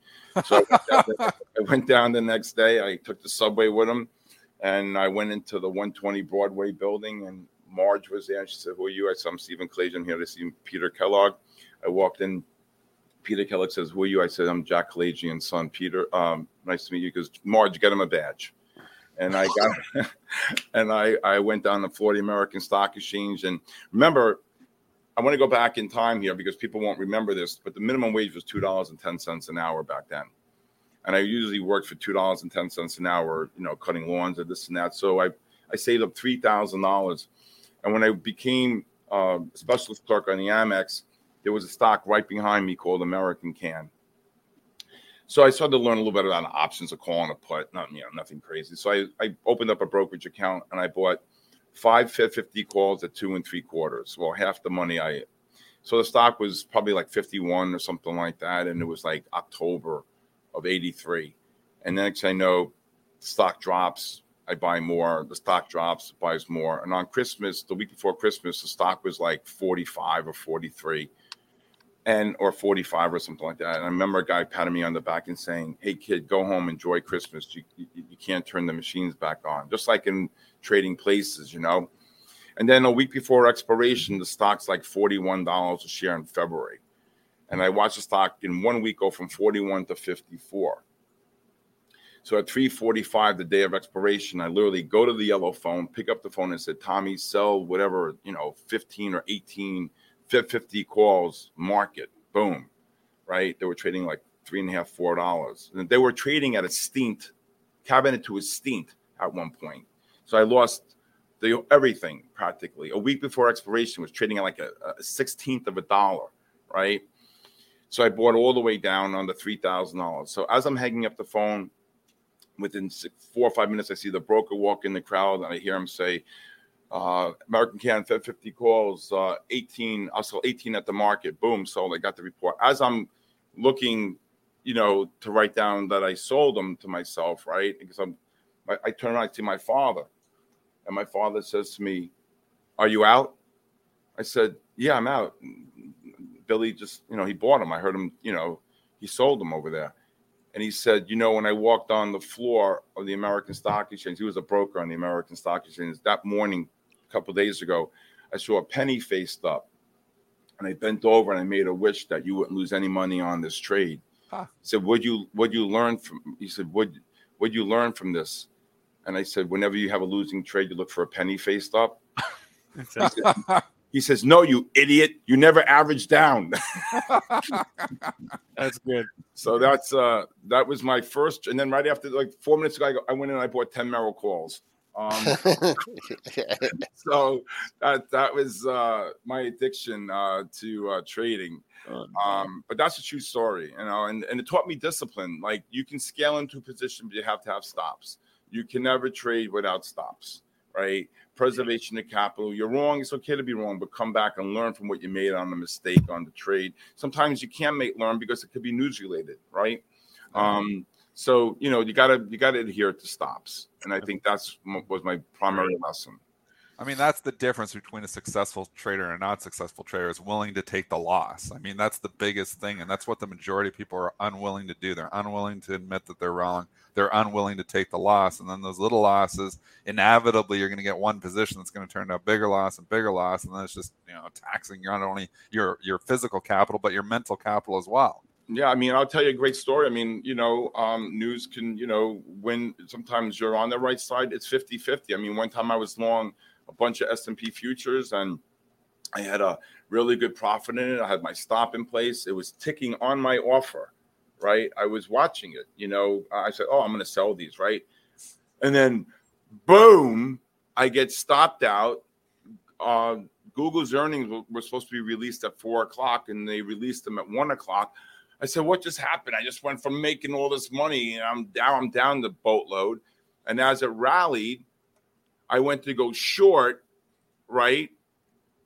[0.45, 1.31] So I
[1.67, 2.81] went, down the, the next day.
[2.81, 4.07] I took the subway with him,
[4.61, 7.27] and I went into the 120 Broadway building.
[7.27, 8.45] And Marge was there.
[8.47, 10.01] She said, "Who are you?" I said, "I'm Stephen Clayton.
[10.01, 11.33] I'm here to see Peter Kellogg."
[11.85, 12.43] I walked in.
[13.23, 16.07] Peter Kellogg says, "Who are you?" I said, "I'm Jack Kalayjian's son, Peter.
[16.13, 18.53] Um, nice to meet you." Because Marge, get him a badge.
[19.17, 20.11] And I got,
[20.73, 23.43] and I I went down the Florida American Stock Exchange.
[23.43, 23.59] And
[23.91, 24.41] remember,
[25.15, 27.79] I want to go back in time here because people won't remember this, but the
[27.79, 30.23] minimum wage was two dollars and ten cents an hour back then,
[31.05, 34.07] and I usually worked for two dollars and ten cents an hour, you know, cutting
[34.07, 34.95] lawns and this and that.
[34.95, 35.29] So I
[35.71, 37.27] I saved up three thousand dollars,
[37.83, 41.03] and when I became uh, a specialist clerk on the Amex,
[41.43, 43.89] there was a stock right behind me called American Can.
[45.27, 47.73] So I started to learn a little bit about options, a call and a put,
[47.73, 48.75] not you know nothing crazy.
[48.75, 51.21] So I, I opened up a brokerage account and I bought
[51.73, 54.15] five 50 calls at two and three quarters.
[54.17, 55.23] Well, half the money I.
[55.81, 59.25] So the stock was probably like 51 or something like that, and it was like
[59.33, 60.05] October
[60.55, 61.35] of 83.
[61.83, 62.71] And next I know,
[63.19, 64.21] stock drops.
[64.47, 65.25] I buy more.
[65.27, 66.83] The stock drops, buys more.
[66.83, 71.09] And on Christmas, the week before Christmas, the stock was like 45 or 43
[72.05, 73.77] and or 45 or something like that.
[73.77, 76.43] And I remember a guy patting me on the back and saying, Hey kid, go
[76.43, 77.55] home, enjoy Christmas.
[77.55, 79.69] You, you, you can't turn the machines back on.
[79.69, 80.29] Just like in
[80.63, 81.89] trading places, you know.
[82.57, 86.79] And then a week before expiration, the stock's like $41 a share in February.
[87.49, 90.83] And I watched the stock in one week go from 41 to 54.
[92.23, 96.09] So at 3:45, the day of expiration, I literally go to the yellow phone, pick
[96.09, 99.89] up the phone, and said, "Tommy, sell whatever you know, 15 or 18,
[100.25, 102.69] 50 calls, market, boom,
[103.25, 103.59] right?
[103.59, 106.63] They were trading like three and a half, four dollars, and they were trading at
[106.63, 107.33] a stint,
[107.83, 109.85] cabinet to a stint at one point.
[110.25, 110.95] So I lost
[111.39, 112.91] the everything practically.
[112.91, 116.27] A week before expiration, was trading at like a, a sixteenth of a dollar,
[116.73, 117.01] right?
[117.89, 120.31] So I bought all the way down on the three thousand dollars.
[120.31, 121.69] So as I'm hanging up the phone,
[122.57, 125.53] within six, four or five minutes, I see the broker walk in the crowd, and
[125.53, 126.23] I hear him say,
[126.91, 130.09] uh, "American Can Fed 50 calls, uh, 18.
[130.13, 131.93] I'll sell 18 at the market." Boom, sold.
[131.93, 132.55] I got the report.
[132.61, 133.09] As I'm
[133.57, 134.17] looking,
[134.63, 137.77] you know, to write down that I sold them to myself, right?
[137.77, 138.15] Because I'm,
[138.69, 140.03] I, I turn around, I see my father,
[140.85, 142.11] and my father says to me,
[142.77, 143.35] "Are you out?"
[144.17, 145.35] I said, "Yeah, I'm out."
[146.47, 147.71] Billy just, you know, he bought them.
[147.71, 148.59] I heard him, you know,
[148.99, 149.93] he sold them over there.
[150.53, 153.91] And he said, you know, when I walked on the floor of the American Stock
[153.91, 155.97] Exchange, he was a broker on the American Stock Exchange.
[156.03, 156.69] That morning,
[157.09, 157.91] a couple of days ago,
[158.33, 159.69] I saw a penny faced up.
[160.59, 163.19] And I bent over and I made a wish that you wouldn't lose any money
[163.19, 163.99] on this trade.
[164.29, 164.45] Huh.
[164.61, 166.89] He said, What you what you learn from he said, What
[167.39, 168.47] what you learn from this?
[169.05, 171.75] And I said, Whenever you have a losing trade, you look for a penny faced
[171.75, 172.01] up.
[173.93, 175.11] He says, No, you idiot.
[175.27, 176.51] You never average down.
[178.57, 179.05] That's good.
[179.35, 182.85] So that's uh that was my first, and then right after like four minutes ago,
[182.87, 184.61] I, go- I went in and I bought ten Merrill calls.
[184.95, 185.11] Um,
[186.95, 187.41] so
[187.81, 191.61] that that was uh my addiction uh to uh trading.
[192.23, 195.39] Um, but that's a true story, you know, and, and it taught me discipline.
[195.43, 198.19] Like you can scale into a position, but you have to have stops.
[198.53, 200.43] You can never trade without stops,
[200.75, 201.09] right?
[201.35, 202.53] Preservation of capital.
[202.53, 203.01] You're wrong.
[203.01, 205.49] It's okay to be wrong, but come back and learn from what you made on
[205.49, 206.73] the mistake on the trade.
[206.95, 209.83] Sometimes you can't make learn because it could be news related, right?
[210.35, 210.85] Um,
[211.15, 215.03] so you know you gotta you gotta adhere to stops, and I think that's was
[215.03, 216.19] my primary lesson.
[216.83, 220.19] I mean, that's the difference between a successful trader and a not successful trader is
[220.19, 221.49] willing to take the loss.
[221.49, 224.67] I mean, that's the biggest thing, and that's what the majority of people are unwilling
[224.67, 224.93] to do.
[224.93, 226.67] They're unwilling to admit that they're wrong.
[226.93, 230.83] They're unwilling to take the loss, and then those little losses, inevitably, you're going to
[230.83, 233.55] get one position that's going to turn to a bigger loss and bigger loss, and
[233.55, 237.37] then it's just you know taxing not only your your physical capital but your mental
[237.37, 238.23] capital as well.
[238.49, 239.87] Yeah, I mean, I'll tell you a great story.
[239.87, 243.99] I mean, you know, um, news can, you know, when sometimes you're on the right
[243.99, 245.13] side, it's 50 50.
[245.13, 246.33] I mean, one time I was long
[246.69, 248.39] a bunch of S&P futures and
[249.15, 249.57] I had a
[249.89, 251.01] really good profit in it.
[251.01, 252.25] I had my stop in place.
[252.27, 253.93] It was ticking on my offer,
[254.41, 254.69] right?
[254.77, 256.23] I was watching it, you know.
[256.31, 257.83] I said, oh, I'm going to sell these, right?
[258.61, 259.05] And then,
[259.65, 260.39] boom,
[260.75, 262.03] I get stopped out.
[262.79, 263.17] Uh,
[263.53, 267.29] Google's earnings were, supposed to be released at four o'clock, and they released them at
[267.29, 267.93] one o'clock.
[268.41, 269.35] I said, "What just happened?
[269.39, 271.83] I just went from making all this money, and I'm down.
[271.83, 272.99] I'm down the boatload."
[273.45, 274.65] And as it rallied,
[275.49, 276.83] I went to go short,
[277.47, 277.89] right?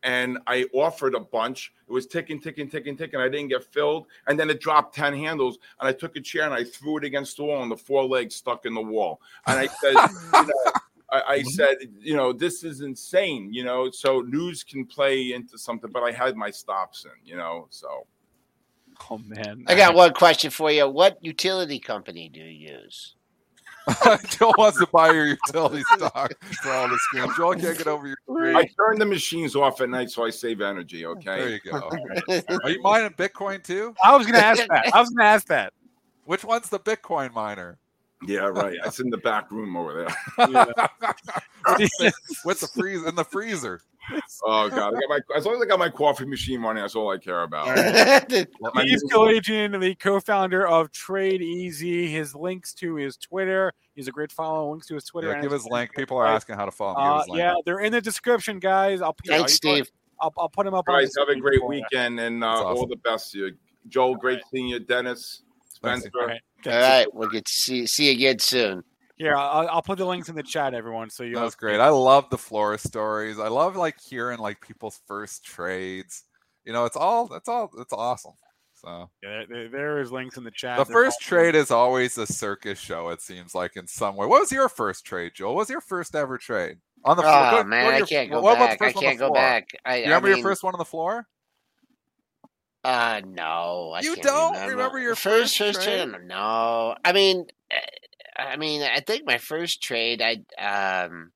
[0.03, 1.73] And I offered a bunch.
[1.87, 3.19] It was ticking, ticking, ticking, ticking.
[3.19, 4.05] I didn't get filled.
[4.27, 5.57] And then it dropped 10 handles.
[5.79, 8.05] And I took a chair and I threw it against the wall, and the four
[8.05, 9.19] legs stuck in the wall.
[9.47, 9.93] And I said,
[10.33, 10.71] you know,
[11.09, 13.89] I, I said, you know, this is insane, you know.
[13.91, 17.67] So news can play into something, but I had my stops in, you know.
[17.69, 18.05] So
[19.09, 20.87] Oh man, I got one question for you.
[20.87, 23.15] What utility company do you use?
[24.29, 27.35] Joel wants to buy your utility stock for all the screens.
[27.37, 28.17] Joel can't get over your
[28.55, 31.05] I turn the machines off at night so I save energy.
[31.05, 31.39] Okay.
[31.39, 31.89] There you go.
[32.63, 33.95] Are you mining Bitcoin too?
[34.03, 34.93] I was gonna ask that.
[34.93, 35.73] I was gonna ask that.
[36.25, 37.77] Which one's the Bitcoin miner?
[38.25, 38.77] Yeah, right.
[38.85, 40.47] It's in the back room over there.
[42.45, 43.81] With the freeze in the freezer.
[44.45, 46.95] Oh god, I got my as long as I got my coffee machine running, that's
[46.95, 47.67] all I care about.
[48.73, 52.09] My He's news- Kalayjian, the co-founder of TradeEZ.
[52.09, 53.73] His links to his Twitter.
[53.95, 54.71] He's a great follow.
[54.71, 55.29] Links to his Twitter.
[55.31, 55.93] Yeah, give his link.
[55.95, 57.31] People are asking how to follow him.
[57.31, 59.01] Uh, yeah, they're in the description, guys.
[59.01, 59.89] I'll Thanks, Steve.
[60.21, 60.85] I'll, I'll put them up.
[60.87, 61.81] on guys, have a great for you.
[61.91, 63.51] weekend and uh, That's all the best to you.
[63.87, 64.79] Joel, great seeing you.
[64.79, 66.11] Dennis, Spencer.
[66.19, 66.41] All right.
[66.65, 68.83] All right, we'll get to see see you again soon.
[69.17, 71.09] Here, I'll, I'll put the links in the chat, everyone.
[71.09, 71.35] So you.
[71.35, 71.79] That was great.
[71.79, 73.39] I love the Flora stories.
[73.39, 76.23] I love like hearing like people's first trades.
[76.65, 78.33] You know, it's all that's all it's awesome.
[78.75, 80.77] So Yeah, there, there is links in the chat.
[80.77, 83.09] the They're first all- trade is always a circus show.
[83.09, 84.27] It seems like in some way.
[84.27, 85.55] What was your first trade, Joel?
[85.55, 87.33] What was your first ever trade on the floor?
[87.35, 88.81] Oh Go- man, go I your- can't go what about the back.
[88.81, 89.69] I first one on can't the go back.
[89.83, 91.27] I, You I remember mean, your first one on the floor?
[92.83, 94.71] Uh, no, I You can't don't remember.
[94.71, 96.09] remember your first first first trade?
[96.09, 96.27] trade?
[96.27, 97.79] No, I mean, eh,
[98.37, 100.43] I mean, I think my first trade, I
[101.05, 101.31] um,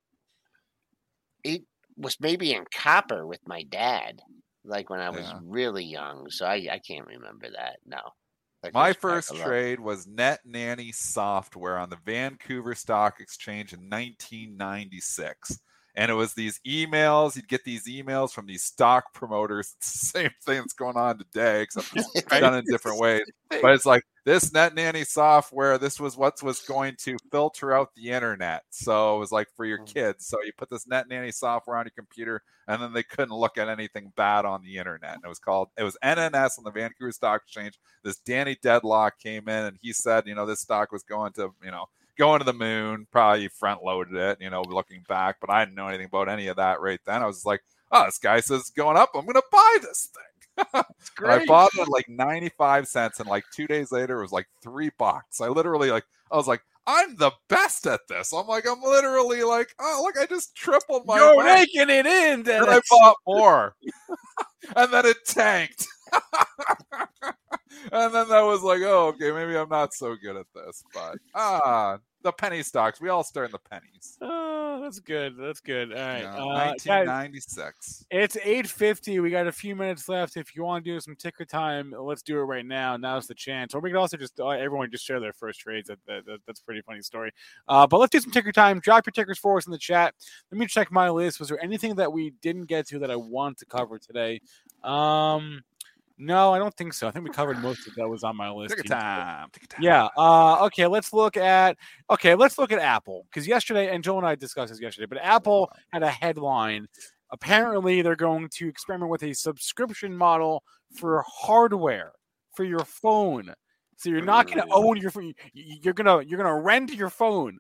[1.43, 1.63] it
[1.97, 4.21] was maybe in copper with my dad,
[4.63, 5.39] like when I was Yeah.
[5.39, 6.29] really young.
[6.29, 7.79] So I I can't remember that.
[7.85, 8.01] No,
[8.63, 15.59] That My first trade was Net Nanny Software on the Vancouver Stock Exchange in 1996.
[15.95, 17.35] And it was these emails.
[17.35, 19.75] You'd get these emails from these stock promoters.
[19.77, 23.25] It's the same thing that's going on today, except it's done in different ways.
[23.61, 25.77] But it's like this Net Nanny software.
[25.77, 28.63] This was what was going to filter out the internet.
[28.69, 29.93] So it was like for your Mm.
[29.93, 30.27] kids.
[30.27, 33.57] So you put this Net Nanny software on your computer, and then they couldn't look
[33.57, 35.15] at anything bad on the internet.
[35.15, 37.79] And it was called it was NNS on the Vancouver Stock Exchange.
[38.03, 41.53] This Danny Deadlock came in, and he said, you know, this stock was going to,
[41.63, 41.85] you know,
[42.17, 43.07] going to the moon.
[43.11, 45.37] Probably front loaded it, you know, looking back.
[45.41, 47.23] But I didn't know anything about any of that right then.
[47.23, 47.61] I was like,
[47.91, 49.09] oh, this guy says it's going up.
[49.15, 50.23] I'm going to buy this thing.
[51.25, 54.47] I bought it at like 95 cents, and like two days later, it was like
[54.63, 55.41] three bucks.
[55.41, 58.33] I literally like, I was like, I'm the best at this.
[58.33, 61.51] I'm like, I'm literally like, oh, look, I just tripled my You're money.
[61.61, 62.81] making it in, And I Dennis.
[62.89, 63.75] bought more,
[64.75, 65.85] and then it tanked.
[67.91, 70.83] and then that was like, oh, okay, maybe I'm not so good at this.
[70.93, 73.01] But ah, the penny stocks.
[73.01, 74.17] We all start in the pennies.
[74.21, 75.35] Oh, that's good.
[75.37, 75.91] That's good.
[75.91, 76.23] All right.
[76.23, 76.35] Uh,
[76.73, 78.05] guys, 1996.
[78.11, 79.21] It's 8:50.
[79.21, 80.37] We got a few minutes left.
[80.37, 82.97] If you want to do some ticker time, let's do it right now.
[82.97, 83.73] Now's the chance.
[83.73, 85.87] Or we could also just uh, everyone just share their first trades.
[85.87, 87.31] That, that, that- that's a pretty funny story.
[87.67, 88.79] Uh, but let's do some ticker time.
[88.79, 90.13] Drop your tickers for us in the chat.
[90.51, 91.39] Let me check my list.
[91.39, 94.41] Was there anything that we didn't get to that I want to cover today?
[94.83, 95.63] Um,
[96.23, 97.07] No, I don't think so.
[97.07, 98.75] I think we covered most of that was on my list.
[98.75, 99.49] Take your time.
[99.51, 99.83] Take your time.
[99.83, 100.07] Yeah.
[100.15, 100.85] Uh, okay.
[100.85, 101.77] Let's look at.
[102.11, 102.35] Okay.
[102.35, 105.71] Let's look at Apple because yesterday, and Joel and I discussed this yesterday, but Apple
[105.91, 106.87] had a headline.
[107.31, 110.63] Apparently, they're going to experiment with a subscription model
[110.95, 112.11] for hardware
[112.53, 113.53] for your phone.
[113.97, 115.33] So you're not going to own your phone.
[115.53, 117.57] You're gonna you're gonna rent your phone.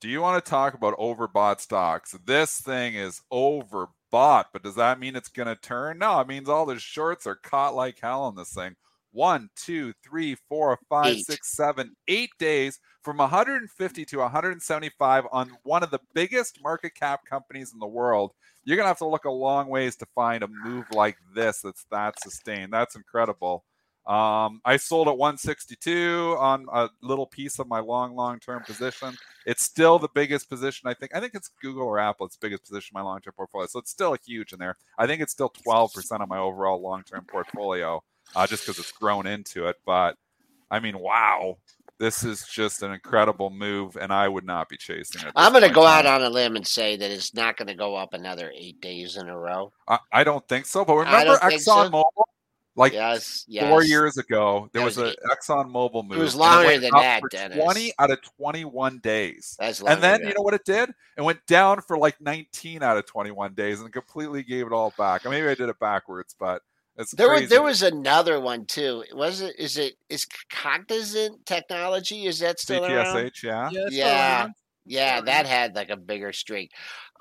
[0.00, 2.16] Do you want to talk about overbought stocks?
[2.24, 5.98] This thing is overbought, but does that mean it's going to turn?
[5.98, 8.76] No, it means all the shorts are caught like hell on this thing.
[9.12, 11.26] One, two, three, four, five, Eight.
[11.26, 17.24] six, seven, eight days from 150 to 175 on one of the biggest market cap
[17.28, 18.32] companies in the world.
[18.64, 21.62] You're going to have to look a long ways to find a move like this
[21.62, 22.72] that's that sustained.
[22.72, 23.64] That's incredible.
[24.10, 29.16] Um, I sold at 162 on a little piece of my long, long term position.
[29.46, 30.90] It's still the biggest position.
[30.90, 31.14] I think.
[31.14, 32.26] I think it's Google or Apple.
[32.26, 33.68] It's biggest position in my long term portfolio.
[33.68, 34.76] So it's still huge in there.
[34.98, 38.02] I think it's still 12% of my overall long term portfolio,
[38.34, 39.76] uh, just because it's grown into it.
[39.86, 40.16] But
[40.72, 41.58] I mean, wow,
[42.00, 45.32] this is just an incredible move, and I would not be chasing it.
[45.36, 47.74] I'm going to go out on a limb and say that it's not going to
[47.74, 49.72] go up another eight days in a row.
[49.86, 50.84] I, I don't think so.
[50.84, 52.04] But remember don't so.
[52.80, 52.92] ExxonMobil?
[52.92, 53.68] Like yes, yes.
[53.68, 56.18] four years ago, there That was, was a Exxon Mobil move.
[56.18, 57.58] It was and it longer than that, Dennis.
[57.58, 59.56] 20 out of 21 days.
[59.58, 60.90] That's And then longer you know what it did?
[61.16, 64.92] It went down for like 19 out of 21 days and completely gave it all
[64.98, 65.24] back.
[65.24, 66.62] Or maybe I did it backwards, but
[66.96, 69.04] it's There was there was another one too.
[69.14, 69.54] Was it?
[69.58, 69.94] Is it?
[70.08, 72.26] Is Cognizant Technology?
[72.26, 73.16] Is that still around?
[73.16, 73.70] CTSH, yeah.
[73.90, 74.48] Yeah,
[74.86, 76.72] yeah, that had like a bigger streak.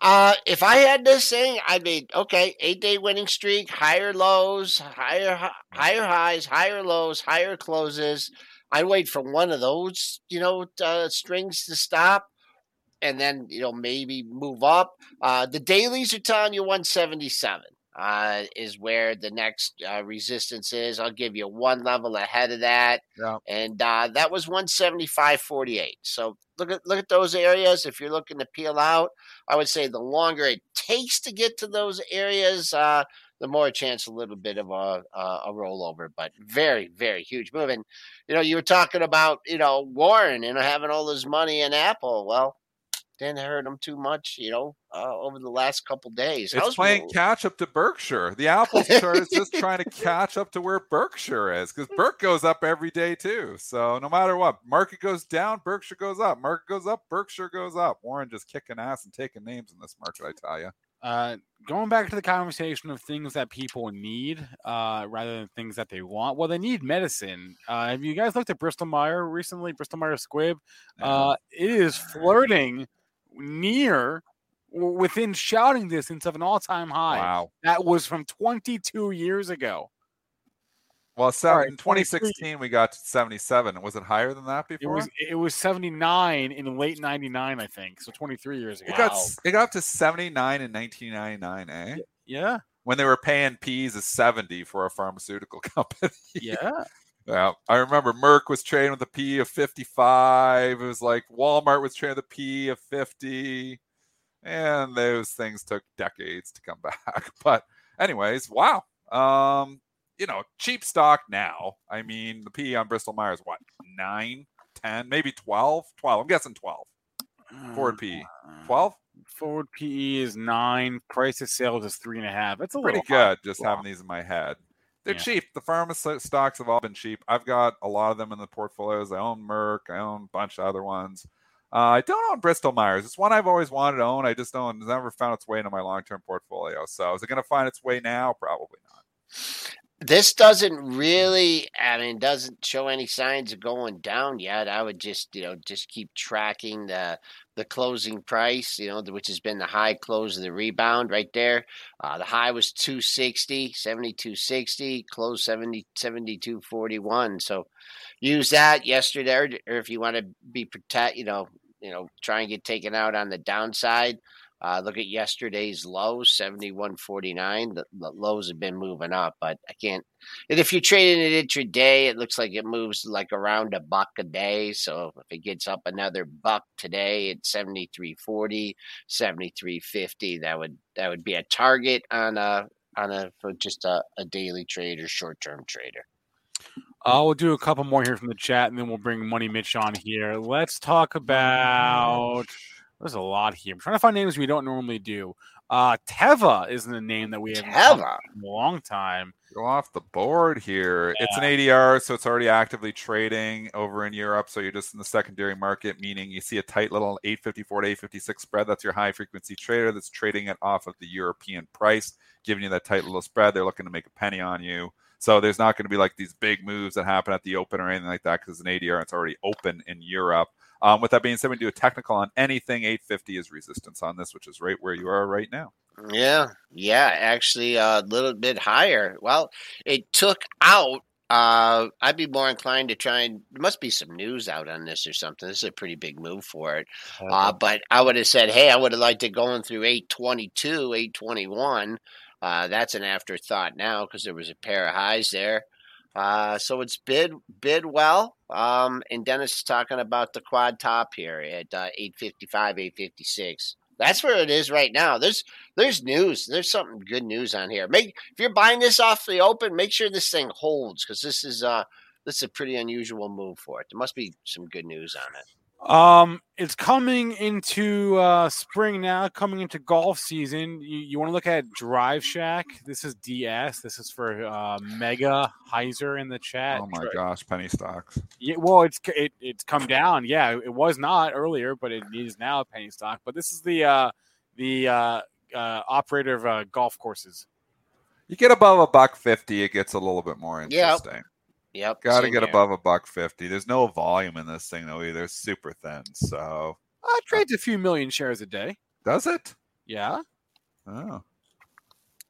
[0.01, 2.55] Uh, if I had this thing, I'd be okay.
[2.59, 5.35] Eight day winning streak, higher lows, higher
[5.71, 8.31] higher highs, higher lows, higher closes.
[8.71, 12.27] I'd wait for one of those, you know, uh, strings to stop,
[13.01, 14.93] and then you know maybe move up.
[15.21, 17.63] Uh, the dailies are telling you 177
[17.99, 20.99] uh, is where the next uh, resistance is.
[20.99, 23.37] I'll give you one level ahead of that, Yeah.
[23.47, 25.93] and uh, that was 175.48.
[26.01, 27.85] So look at look at those areas.
[27.85, 29.09] If you're looking to peel out,
[29.47, 33.03] I would say the longer it takes to get to those areas, uh,
[33.39, 36.09] the more chance a little bit of a, a a rollover.
[36.15, 37.69] But very very huge move.
[37.69, 37.83] And
[38.27, 41.73] you know you were talking about you know Warren and having all his money in
[41.73, 42.25] Apple.
[42.27, 42.55] Well.
[43.19, 46.53] Didn't hurt him too much, you know, uh, over the last couple days.
[46.53, 48.33] It's How's playing Mo- catch up to Berkshire.
[48.35, 52.19] The Apple chart is just trying to catch up to where Berkshire is because Berk
[52.19, 53.55] goes up every day too.
[53.57, 56.39] So no matter what, market goes down, Berkshire goes up.
[56.39, 57.99] Market goes up, Berkshire goes up.
[58.01, 60.71] Warren just kicking ass and taking names in this market, I tell you.
[61.01, 65.75] Uh, going back to the conversation of things that people need uh, rather than things
[65.77, 66.37] that they want.
[66.37, 67.55] Well, they need medicine.
[67.67, 69.71] Uh, have you guys looked at Bristol Myers recently?
[69.71, 70.55] Bristol Myers Squibb.
[71.01, 72.85] Uh, it is flirting
[73.39, 74.21] near
[74.71, 77.17] within shouting distance of an all-time high.
[77.17, 77.51] Wow.
[77.63, 79.89] That was from 22 years ago.
[81.17, 83.81] Well, seven, right, in 2016 we got to 77.
[83.81, 84.95] Was it higher than that It before?
[84.95, 87.99] was it was 79 in late 99, I think.
[88.01, 88.93] So 23 years ago.
[88.93, 91.97] It got s- it got up to 79 in 1999, eh?
[92.25, 92.59] Yeah.
[92.83, 96.11] When they were paying P's as 70 for a pharmaceutical company.
[96.35, 96.85] Yeah.
[97.29, 100.81] Yeah, I remember Merck was trading with a P of 55.
[100.81, 103.79] It was like Walmart was trading with a P of 50.
[104.43, 107.31] And those things took decades to come back.
[107.43, 107.63] But
[107.99, 108.83] anyways, wow.
[109.11, 109.81] Um,
[110.17, 111.73] you know, cheap stock now.
[111.89, 113.59] I mean, the P on Bristol Myers, what,
[113.97, 114.45] 9,
[114.83, 115.85] 10, maybe 12?
[115.97, 116.21] 12.
[116.21, 116.87] I'm guessing 12.
[117.75, 118.23] Forward P.
[118.65, 118.93] 12?
[119.25, 120.99] Forward PE is nine.
[121.09, 122.57] Price to sales is three and a half.
[122.57, 123.29] That's a Pretty little high.
[123.31, 124.55] good just having these in my head.
[125.05, 125.19] They're Yeah.
[125.21, 125.53] cheap.
[125.53, 127.23] The pharma stocks have all been cheap.
[127.27, 129.11] I've got a lot of them in the portfolios.
[129.11, 129.89] I own Merck.
[129.89, 131.25] I own a bunch of other ones.
[131.71, 133.05] Uh, I don't own Bristol Myers.
[133.05, 134.25] It's one I've always wanted to own.
[134.25, 134.77] I just don't.
[134.77, 136.85] It's never found its way into my long-term portfolio.
[136.87, 138.33] So is it going to find its way now?
[138.33, 139.03] Probably not.
[140.01, 144.97] this doesn't really i mean doesn't show any signs of going down yet i would
[144.97, 147.19] just you know just keep tracking the
[147.59, 151.31] the closing price you know which has been the high close of the rebound right
[151.33, 151.65] there.
[152.01, 157.67] Uh, the high was 260 7260 close 70 7241 so
[158.21, 161.49] use that yesterday or, or if you want to be protect you know
[161.81, 164.17] you know try and get taken out on the downside
[164.61, 167.73] uh, look at yesterday's low, seventy one forty nine.
[167.73, 170.05] The, the lows have been moving up, but I can't.
[170.49, 174.09] And if you're trading it intraday, it looks like it moves like around a buck
[174.17, 174.73] a day.
[174.73, 178.75] So if it gets up another buck today at 73.40,
[179.09, 184.03] 73.50, that would that would be a target on a on a for just a,
[184.17, 186.05] a daily trade or short term trader.
[187.05, 189.47] Uh, we'll do a couple more here from the chat, and then we'll bring Money
[189.47, 190.35] Mitch on here.
[190.35, 192.45] Let's talk about.
[192.99, 193.73] There's a lot here.
[193.73, 195.35] I'm trying to find names we don't normally do.
[195.69, 198.17] Uh, Teva isn't a name that we have Teva.
[198.35, 199.33] in a long time.
[199.53, 201.15] Go off the board here.
[201.19, 204.49] It's an ADR, so it's already actively trading over in Europe.
[204.49, 207.87] So you're just in the secondary market, meaning you see a tight little 854 to
[207.87, 208.67] 856 spread.
[208.67, 212.69] That's your high frequency trader that's trading it off of the European price, giving you
[212.69, 213.53] that tight little spread.
[213.53, 214.91] They're looking to make a penny on you.
[215.19, 217.79] So there's not going to be like these big moves that happen at the open
[217.81, 219.01] or anything like that because it's an ADR.
[219.01, 220.47] It's already open in Europe.
[220.81, 224.17] Um, with that being said, we do a technical on anything 850 is resistance on
[224.17, 225.73] this, which is right where you are right now.
[226.11, 229.17] Yeah, yeah, actually a little bit higher.
[229.21, 229.51] Well,
[229.85, 231.01] it took out.
[231.29, 233.41] Uh, I'd be more inclined to try and.
[233.51, 235.47] There must be some news out on this or something.
[235.47, 236.87] This is a pretty big move for it.
[237.29, 240.93] Uh, but I would have said, hey, I would have liked it going through 822,
[240.93, 241.99] 821.
[242.41, 245.63] Uh, that's an afterthought now because there was a pair of highs there.
[246.15, 248.35] Uh, so it's bid bid well.
[248.49, 253.75] Um, and Dennis is talking about the quad top here at uh, 855, 856.
[253.99, 255.17] That's where it is right now.
[255.17, 255.43] There's
[255.75, 256.45] there's news.
[256.45, 257.87] There's something good news on here.
[257.87, 261.43] Make if you're buying this off the open, make sure this thing holds because this
[261.43, 261.83] is uh
[262.25, 263.87] this is a pretty unusual move for it.
[263.91, 265.58] There must be some good news on it.
[265.81, 270.81] Um, it's coming into uh, spring now, coming into golf season.
[270.81, 272.65] You, you want to look at Drive Shack.
[272.85, 273.79] This is DS.
[273.79, 276.81] This is for uh, Mega Heiser in the chat.
[276.81, 278.21] Oh my gosh, penny stocks.
[278.39, 280.25] Yeah, well, it's it, it's come down.
[280.25, 283.21] Yeah, it was not earlier, but it is now a penny stock.
[283.23, 284.11] But this is the uh,
[284.57, 285.21] the uh,
[285.55, 287.47] uh, operator of uh, golf courses.
[288.27, 291.13] You get above a buck fifty, it gets a little bit more interesting.
[291.13, 291.23] Yep.
[291.73, 292.49] Got to get here.
[292.49, 293.47] above a buck fifty.
[293.47, 295.23] There's no volume in this thing though either.
[295.25, 296.03] It's super thin.
[296.13, 298.77] So Uh, trades a few million shares a day.
[299.05, 299.55] does it?
[299.85, 300.21] Yeah.
[300.87, 301.23] Oh,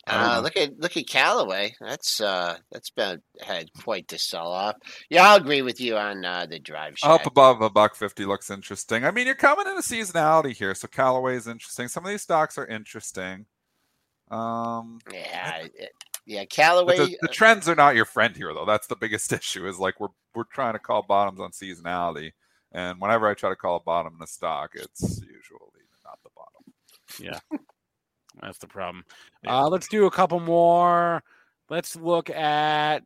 [0.08, 1.76] Uh, look at look at Callaway.
[1.80, 4.76] That's uh that's been had quite the sell off.
[5.10, 7.10] Yeah, I'll agree with you on uh, the drive shack.
[7.10, 9.06] up above a buck fifty looks interesting.
[9.06, 11.88] I mean, you're coming into seasonality here, so Callaway is interesting.
[11.90, 13.46] Some of these stocks are interesting.
[14.32, 15.92] Um, Yeah, it-
[16.30, 16.96] yeah, Callaway.
[16.96, 18.64] the, the trends are not your friend here, though.
[18.64, 19.68] That's the biggest issue.
[19.68, 22.34] Is like we're we're trying to call bottoms on seasonality,
[22.72, 26.30] and whenever I try to call a bottom in a stock, it's usually not the
[26.36, 27.42] bottom.
[27.52, 27.60] Yeah,
[28.42, 29.06] that's the problem.
[29.44, 29.58] Yeah.
[29.58, 31.24] Uh, let's do a couple more.
[31.68, 33.04] Let's look at.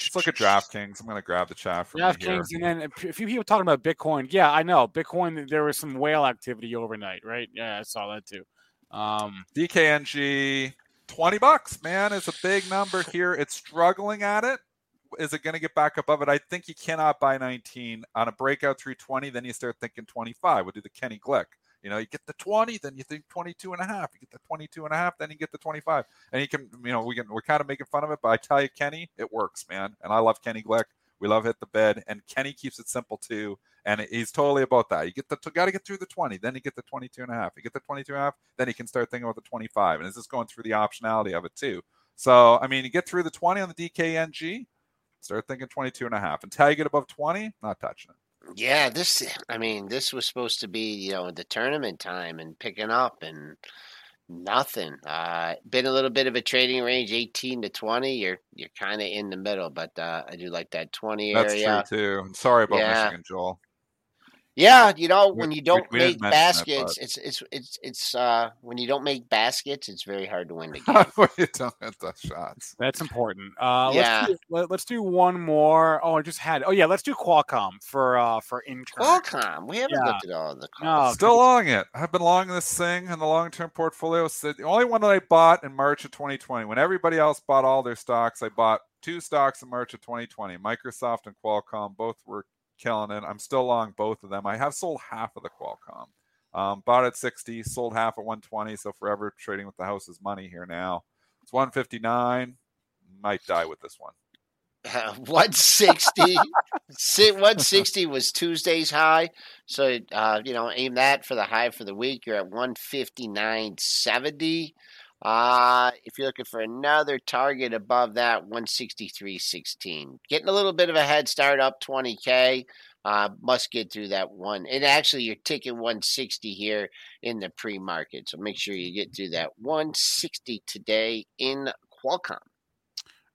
[0.00, 1.00] Let's look at DraftKings.
[1.00, 2.14] I'm going to grab the chat from you here.
[2.14, 4.26] DraftKings, and then a few people talking about Bitcoin.
[4.32, 5.48] Yeah, I know Bitcoin.
[5.50, 7.48] There was some whale activity overnight, right?
[7.52, 8.44] Yeah, I saw that too.
[8.90, 10.72] Um, DKNG,
[11.08, 12.12] 20 bucks, man.
[12.12, 13.34] is a big number here.
[13.34, 14.60] It's struggling at it.
[15.18, 16.28] Is it going to get back above it?
[16.28, 19.30] I think you cannot buy 19 on a breakout through 20.
[19.30, 20.64] Then you start thinking 25.
[20.64, 21.46] We'll do the Kenny Glick.
[21.82, 24.10] You know, you get the 20, then you think 22 and a half.
[24.12, 26.04] You get the 22 and a half, then you get the 25.
[26.32, 28.30] And you can, you know, we can, we're kind of making fun of it, but
[28.30, 29.94] I tell you, Kenny, it works, man.
[30.02, 30.84] And I love Kenny Glick.
[31.20, 33.58] We love hit the bed, and Kenny keeps it simple too.
[33.88, 35.06] And he's totally about that.
[35.06, 37.30] You get the got to get through the 20, then you get the 22 and
[37.30, 37.54] a half.
[37.56, 40.00] You get the 22 and a half, then you can start thinking about the 25.
[40.00, 41.80] And it's just going through the optionality of it too.
[42.14, 44.66] So, I mean, you get through the 20 on the DKNG,
[45.22, 46.44] start thinking 22 and a half.
[46.44, 48.16] Until you get above 20, not touching it.
[48.56, 49.22] Yeah, this.
[49.48, 53.22] I mean, this was supposed to be you know the tournament time and picking up
[53.22, 53.56] and
[54.28, 54.96] nothing.
[55.06, 58.16] Uh, been a little bit of a trading range, eighteen to twenty.
[58.16, 61.52] You're you're kind of in the middle, but uh, I do like that twenty That's
[61.52, 61.84] area.
[61.88, 62.20] true too.
[62.26, 63.04] And sorry about Yeah.
[63.04, 63.60] Michigan, Joel.
[64.58, 66.28] Yeah, you know, We- when you don't we make didn't mention
[66.72, 70.48] it, baskets, it's it's it's it's uh when you don't make baskets, it's very hard
[70.48, 71.28] to win the game.
[71.38, 72.74] you don't hit the shots.
[72.78, 73.52] that's important.
[73.60, 74.26] Uh, Yeah.
[74.28, 76.04] Let's do, let, us do one more.
[76.04, 76.64] Oh, I just had.
[76.64, 78.84] Oh yeah, let's do Qualcomm for uh for intern.
[78.98, 80.12] Qualcomm, we haven't Yeah.
[80.12, 81.14] looked at all the No, calls.
[81.14, 81.86] Still long it.
[81.94, 84.26] I've been long this thing in the long term portfolio.
[84.26, 87.64] So the only one that I bought in March of 2020, when everybody else bought
[87.64, 90.56] all their stocks, I bought two stocks in March of 2020.
[90.58, 92.44] Microsoft and Qualcomm both were
[92.78, 93.24] killing it.
[93.24, 94.46] I'm still long both of them.
[94.46, 96.06] I have sold half of the Qualcomm.
[96.54, 98.76] Um, bought at 60, sold half at 120.
[98.76, 101.04] So forever trading with the house's money here now.
[101.42, 102.56] It's 159.
[103.22, 104.12] Might die with this one.
[104.94, 109.28] 160 160 was tuesday's high
[109.66, 114.74] so uh you know aim that for the high for the week you're at 159.70
[115.22, 120.96] uh if you're looking for another target above that 163.16 getting a little bit of
[120.96, 122.64] a head start up 20k
[123.04, 126.88] uh must get through that one and actually you're ticking 160 here
[127.22, 131.68] in the pre-market so make sure you get through that 160 today in
[132.04, 132.38] qualcomm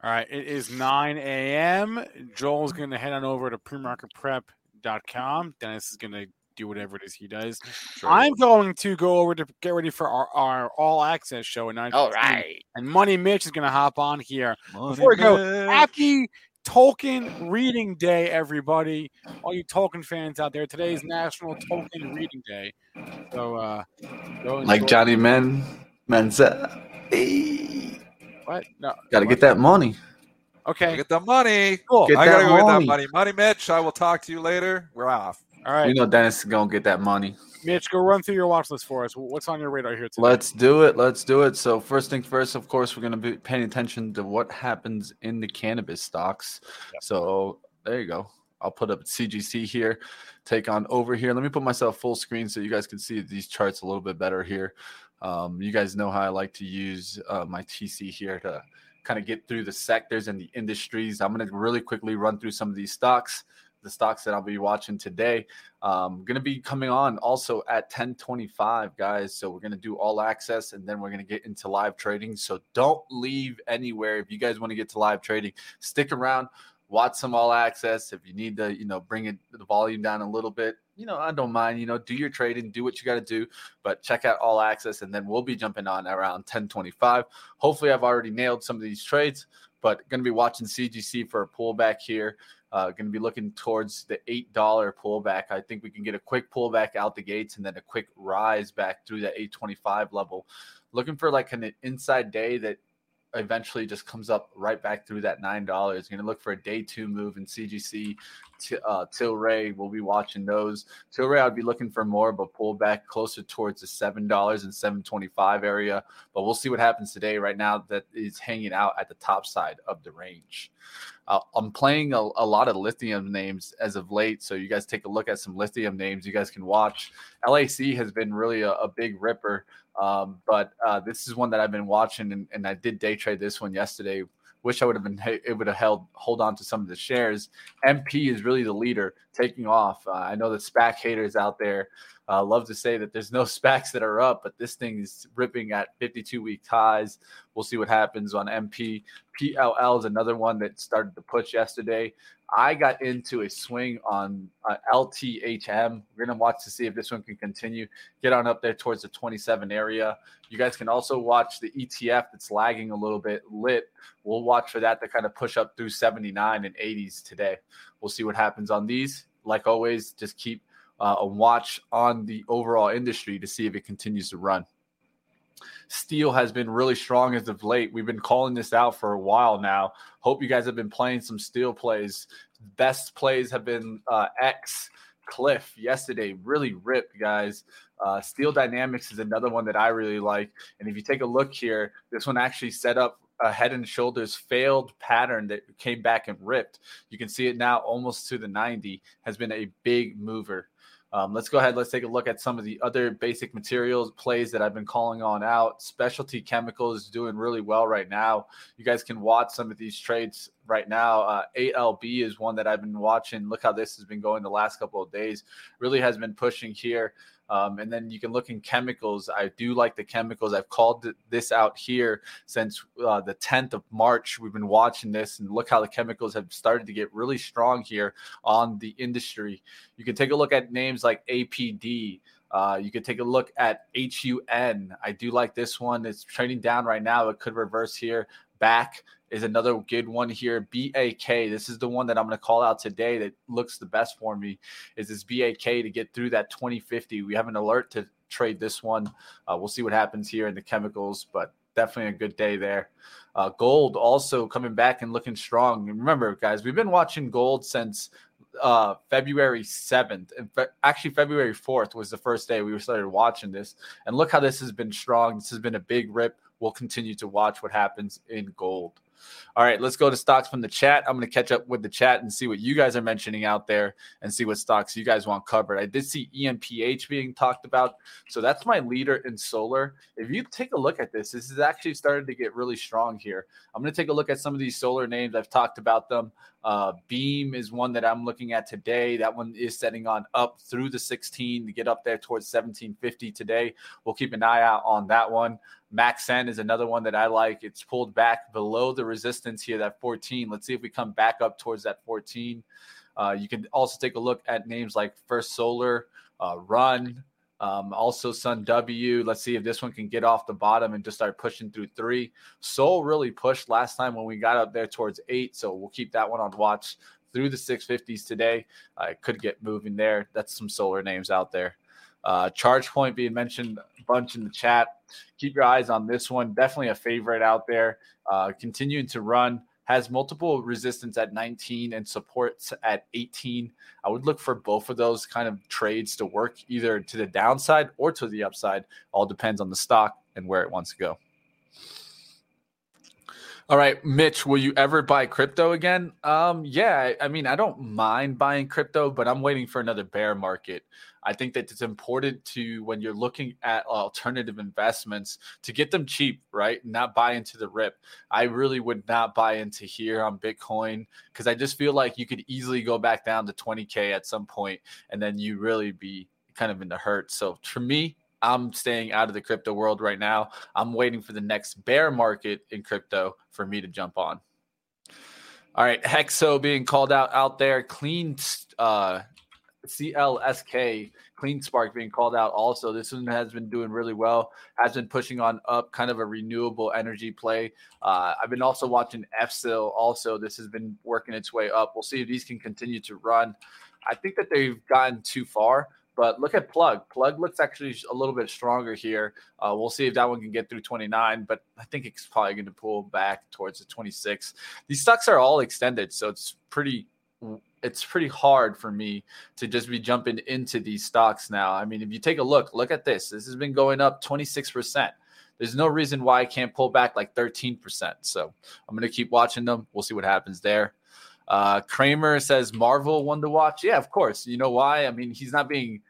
[0.02, 2.06] All right, it is 9 a.m.
[2.36, 5.56] Joel's going to head on over to premarketprep.com.
[5.62, 7.60] Dennis is going to do whatever it is he does.
[7.96, 8.10] Sure.
[8.10, 11.76] I'm going to go over to get ready for our, our all access show at
[11.76, 11.94] 9.
[11.94, 14.56] all right And Money Mitch is going to hop on here.
[14.74, 15.70] Money Before we go, man.
[15.70, 16.30] Happy
[16.66, 19.12] Tolkien Reading Day, everybody.
[19.44, 22.74] All you Tolkien fans out there, today is National Tolkien Reading Day.
[23.34, 23.84] So, uh,
[24.44, 25.64] go Like Johnny Men.
[26.08, 26.82] Mensa.
[27.10, 28.00] Hey.
[28.46, 28.66] What?
[28.80, 28.94] No.
[29.12, 29.30] Gotta what?
[29.30, 29.96] get that money.
[30.68, 30.96] Okay.
[30.96, 31.78] Get the money.
[31.90, 32.08] Cool.
[32.08, 33.08] Get I gotta that go get that money.
[33.12, 33.70] Money, Mitch.
[33.70, 34.90] I will talk to you later.
[34.94, 35.44] We're off.
[35.66, 35.88] All right.
[35.88, 37.36] We know Dennis is gonna get that money.
[37.66, 39.16] Mitch, go run through your watch list for us.
[39.16, 40.22] What's on your radar here today?
[40.22, 40.98] Let's do it.
[40.98, 41.56] Let's do it.
[41.56, 45.14] So first thing first, of course, we're going to be paying attention to what happens
[45.22, 46.60] in the cannabis stocks.
[47.02, 48.30] So there you go.
[48.62, 50.00] I'll put up CGC here.
[50.46, 51.34] Take on over here.
[51.34, 54.02] Let me put myself full screen so you guys can see these charts a little
[54.02, 54.74] bit better here.
[55.22, 58.62] Um, you guys know how I like to use uh, my TC here to
[59.04, 61.22] kind of get through the sectors and the industries.
[61.22, 63.44] I'm going to really quickly run through some of these stocks,
[63.84, 65.46] the stocks that I'll be watching today.
[65.82, 69.36] Um, going to be coming on also at 1025, guys.
[69.36, 71.98] So we're going to do all access and then we're going to get into live
[71.98, 72.36] trading.
[72.36, 74.18] So don't leave anywhere.
[74.18, 76.48] If you guys want to get to live trading, stick around,
[76.90, 78.14] watch some all access.
[78.14, 81.06] If you need to, you know, bring it the volume down a little bit, you
[81.06, 83.48] know, I don't mind, you know, do your trading, do what you got to do,
[83.84, 87.26] but check out all access and then we'll be jumping on around 1025.
[87.58, 89.48] Hopefully I've already nailed some of these trades,
[89.82, 92.38] but going to be watching CGC for a pullback here.
[92.74, 95.44] Uh, going to be looking towards the eight dollar pullback.
[95.52, 98.08] I think we can get a quick pullback out the gates and then a quick
[98.16, 100.48] rise back through that eight twenty five level.
[100.92, 102.78] Looking for like an inside day that
[103.36, 106.08] eventually just comes up right back through that nine dollars.
[106.08, 108.16] Going to look for a day two move in CGC.
[108.64, 110.86] T- uh, Tilray, we'll be watching those.
[111.16, 114.74] Tilray, I'd be looking for more of a pullback closer towards the seven dollars and
[114.74, 116.04] seven twenty five area,
[116.34, 117.38] but we'll see what happens today.
[117.38, 120.72] Right now, that is hanging out at the top side of the range.
[121.28, 124.44] Uh, I'm playing a, a, lot of lithium names as of late.
[124.44, 126.26] So you guys take a look at some lithium names.
[126.26, 127.14] You guys can watch.
[127.48, 129.66] LAC has been really a, a big ripper,
[130.02, 133.16] um, but uh, this is one that I've been watching, and, and, I did day
[133.16, 134.24] trade this one yesterday.
[134.64, 135.20] Wish I would have been
[135.58, 137.50] would have held hold on to some of the shares.
[137.86, 140.08] MP is really the leader, taking off.
[140.08, 141.90] Uh, I know the SPAC haters out there
[142.30, 145.28] uh, love to say that there's no SPACs that are up, but this thing is
[145.36, 147.20] ripping at 52 week highs.
[147.54, 149.04] We'll see what happens on MP.
[149.40, 152.14] PLL is another one that started to push yesterday.
[152.56, 156.04] I got into a swing on uh, LTHM.
[156.16, 157.88] We're going to watch to see if this one can continue.
[158.22, 160.18] Get on up there towards the 27 area.
[160.50, 163.86] You guys can also watch the ETF that's lagging a little bit lit.
[164.24, 167.58] We'll watch for that to kind of push up through 79 and 80s today.
[168.02, 169.26] We'll see what happens on these.
[169.46, 170.62] Like always, just keep
[171.00, 174.66] uh, a watch on the overall industry to see if it continues to run.
[175.88, 177.94] Steel has been really strong as of late.
[177.94, 179.94] We've been calling this out for a while now.
[180.20, 182.28] Hope you guys have been playing some steel plays.
[182.78, 184.90] Best plays have been uh, X
[185.26, 186.34] Cliff yesterday.
[186.44, 187.64] Really ripped, guys.
[188.04, 190.52] Uh, Steel Dynamics is another one that I really like.
[190.80, 193.88] And if you take a look here, this one actually set up a head and
[193.88, 196.80] shoulders failed pattern that came back and ripped.
[197.10, 200.70] You can see it now almost to the 90 has been a big mover.
[201.14, 201.76] Um, let's go ahead.
[201.76, 204.86] Let's take a look at some of the other basic materials plays that I've been
[204.86, 205.80] calling on out.
[205.84, 208.48] Specialty chemicals doing really well right now.
[208.78, 211.22] You guys can watch some of these trades right now.
[211.22, 213.48] Uh, ALB is one that I've been watching.
[213.48, 215.44] Look how this has been going the last couple of days.
[215.78, 217.14] Really has been pushing here.
[217.54, 219.30] Um, and then you can look in chemicals.
[219.30, 220.56] I do like the chemicals.
[220.56, 224.40] I've called this out here since uh, the 10th of March.
[224.40, 227.84] We've been watching this, and look how the chemicals have started to get really strong
[227.84, 229.62] here on the industry.
[229.98, 232.22] You can take a look at names like APD.
[232.50, 234.96] Uh, you could take a look at HUN.
[235.04, 236.08] I do like this one.
[236.08, 237.30] It's trading down right now.
[237.30, 238.28] It could reverse here
[238.60, 240.68] back is another good one here.
[240.72, 241.28] BAK.
[241.28, 244.18] This is the one that I'm going to call out today that looks the best
[244.20, 244.60] for me.
[244.96, 247.24] Is this BAK to get through that 2050?
[247.24, 249.08] We have an alert to trade this one.
[249.48, 252.90] Uh, we'll see what happens here in the chemicals, but definitely a good day there.
[253.36, 255.88] Uh, gold also coming back and looking strong.
[255.88, 258.12] Remember, guys, we've been watching gold since
[258.62, 260.32] uh, February 7th.
[260.38, 263.76] and fe- actually, February 4th was the first day we started watching this.
[264.06, 265.36] And look how this has been strong.
[265.36, 266.40] This has been a big rip.
[266.60, 269.00] We'll continue to watch what happens in gold.
[269.56, 271.04] All right, let's go to stocks from the chat.
[271.08, 273.46] I'm going to catch up with the chat and see what you guys are mentioning
[273.46, 275.78] out there and see what stocks you guys want covered.
[275.78, 277.96] I did see ENPH being talked about.
[278.30, 279.96] So that's my leader in solar.
[280.18, 283.20] If you take a look at this, this is actually starting to get really strong
[283.20, 283.46] here.
[283.76, 285.36] I'm going to take a look at some of these solar names.
[285.36, 286.32] I've talked about them.
[286.64, 289.18] Uh, Beam is one that I'm looking at today.
[289.18, 293.32] That one is setting on up through the 16 to get up there towards 1750
[293.32, 293.74] today.
[294.06, 295.60] We'll keep an eye out on that one.
[295.94, 297.64] Maxeon is another one that I like.
[297.64, 300.50] It's pulled back below the resistance here, that 14.
[300.50, 302.64] Let's see if we come back up towards that 14.
[303.16, 306.08] Uh, you can also take a look at names like First Solar,
[306.40, 307.24] uh, Run,
[307.60, 309.26] um, also SUNW.
[309.26, 311.88] Let's see if this one can get off the bottom and just start pushing through
[311.96, 312.34] three.
[312.60, 316.12] Soul really pushed last time when we got up there towards eight, so we'll keep
[316.12, 316.98] that one on watch
[317.34, 318.66] through the 650s today.
[318.98, 320.30] Uh, could get moving there.
[320.34, 321.78] That's some solar names out there.
[322.24, 324.88] Uh, ChargePoint being mentioned a bunch in the chat.
[325.38, 326.54] Keep your eyes on this one.
[326.54, 328.00] Definitely a favorite out there.
[328.32, 333.70] Uh, continuing to run has multiple resistance at 19 and supports at 18.
[334.04, 337.26] I would look for both of those kind of trades to work either to the
[337.26, 338.86] downside or to the upside.
[339.12, 341.18] All depends on the stock and where it wants to go.
[343.70, 346.12] All right, Mitch, will you ever buy crypto again?
[346.22, 350.36] Um, yeah, I mean, I don't mind buying crypto, but I'm waiting for another bear
[350.36, 350.84] market.
[351.24, 356.06] I think that it's important to when you're looking at alternative investments to get them
[356.06, 356.86] cheap, right?
[356.86, 357.96] Not buy into the rip.
[358.30, 362.26] I really would not buy into here on Bitcoin because I just feel like you
[362.26, 366.28] could easily go back down to 20k at some point, and then you really be
[366.54, 367.32] kind of in the hurt.
[367.32, 370.50] So for me, I'm staying out of the crypto world right now.
[370.76, 374.40] I'm waiting for the next bear market in crypto for me to jump on.
[375.76, 377.82] All right, Hexo being called out out there.
[377.82, 378.36] Clean
[378.78, 379.22] uh,
[379.88, 382.94] CLSK, CleanSpark being called out also.
[382.94, 386.26] This one has been doing really well, has been pushing on up, kind of a
[386.26, 387.74] renewable energy play.
[388.02, 390.38] Uh, I've been also watching FSIL also.
[390.38, 391.94] This has been working its way up.
[391.96, 393.56] We'll see if these can continue to run.
[394.10, 395.90] I think that they've gotten too far.
[396.16, 397.08] But look at Plug.
[397.10, 399.34] Plug looks actually a little bit stronger here.
[399.60, 402.54] Uh, we'll see if that one can get through 29, but I think it's probably
[402.54, 404.54] going to pull back towards the 26.
[404.88, 407.08] These stocks are all extended, so it's pretty
[407.82, 409.24] it's pretty hard for me
[409.58, 411.74] to just be jumping into these stocks now.
[411.74, 413.30] I mean, if you take a look, look at this.
[413.30, 415.12] This has been going up 26%.
[415.58, 418.14] There's no reason why I can't pull back like 13%.
[418.22, 418.54] So
[418.88, 419.86] I'm going to keep watching them.
[419.92, 420.94] We'll see what happens there.
[421.48, 423.84] Uh, Cramer says Marvell one to watch.
[423.84, 424.46] Yeah, of course.
[424.48, 425.06] You know why?
[425.06, 426.02] I mean, he's not being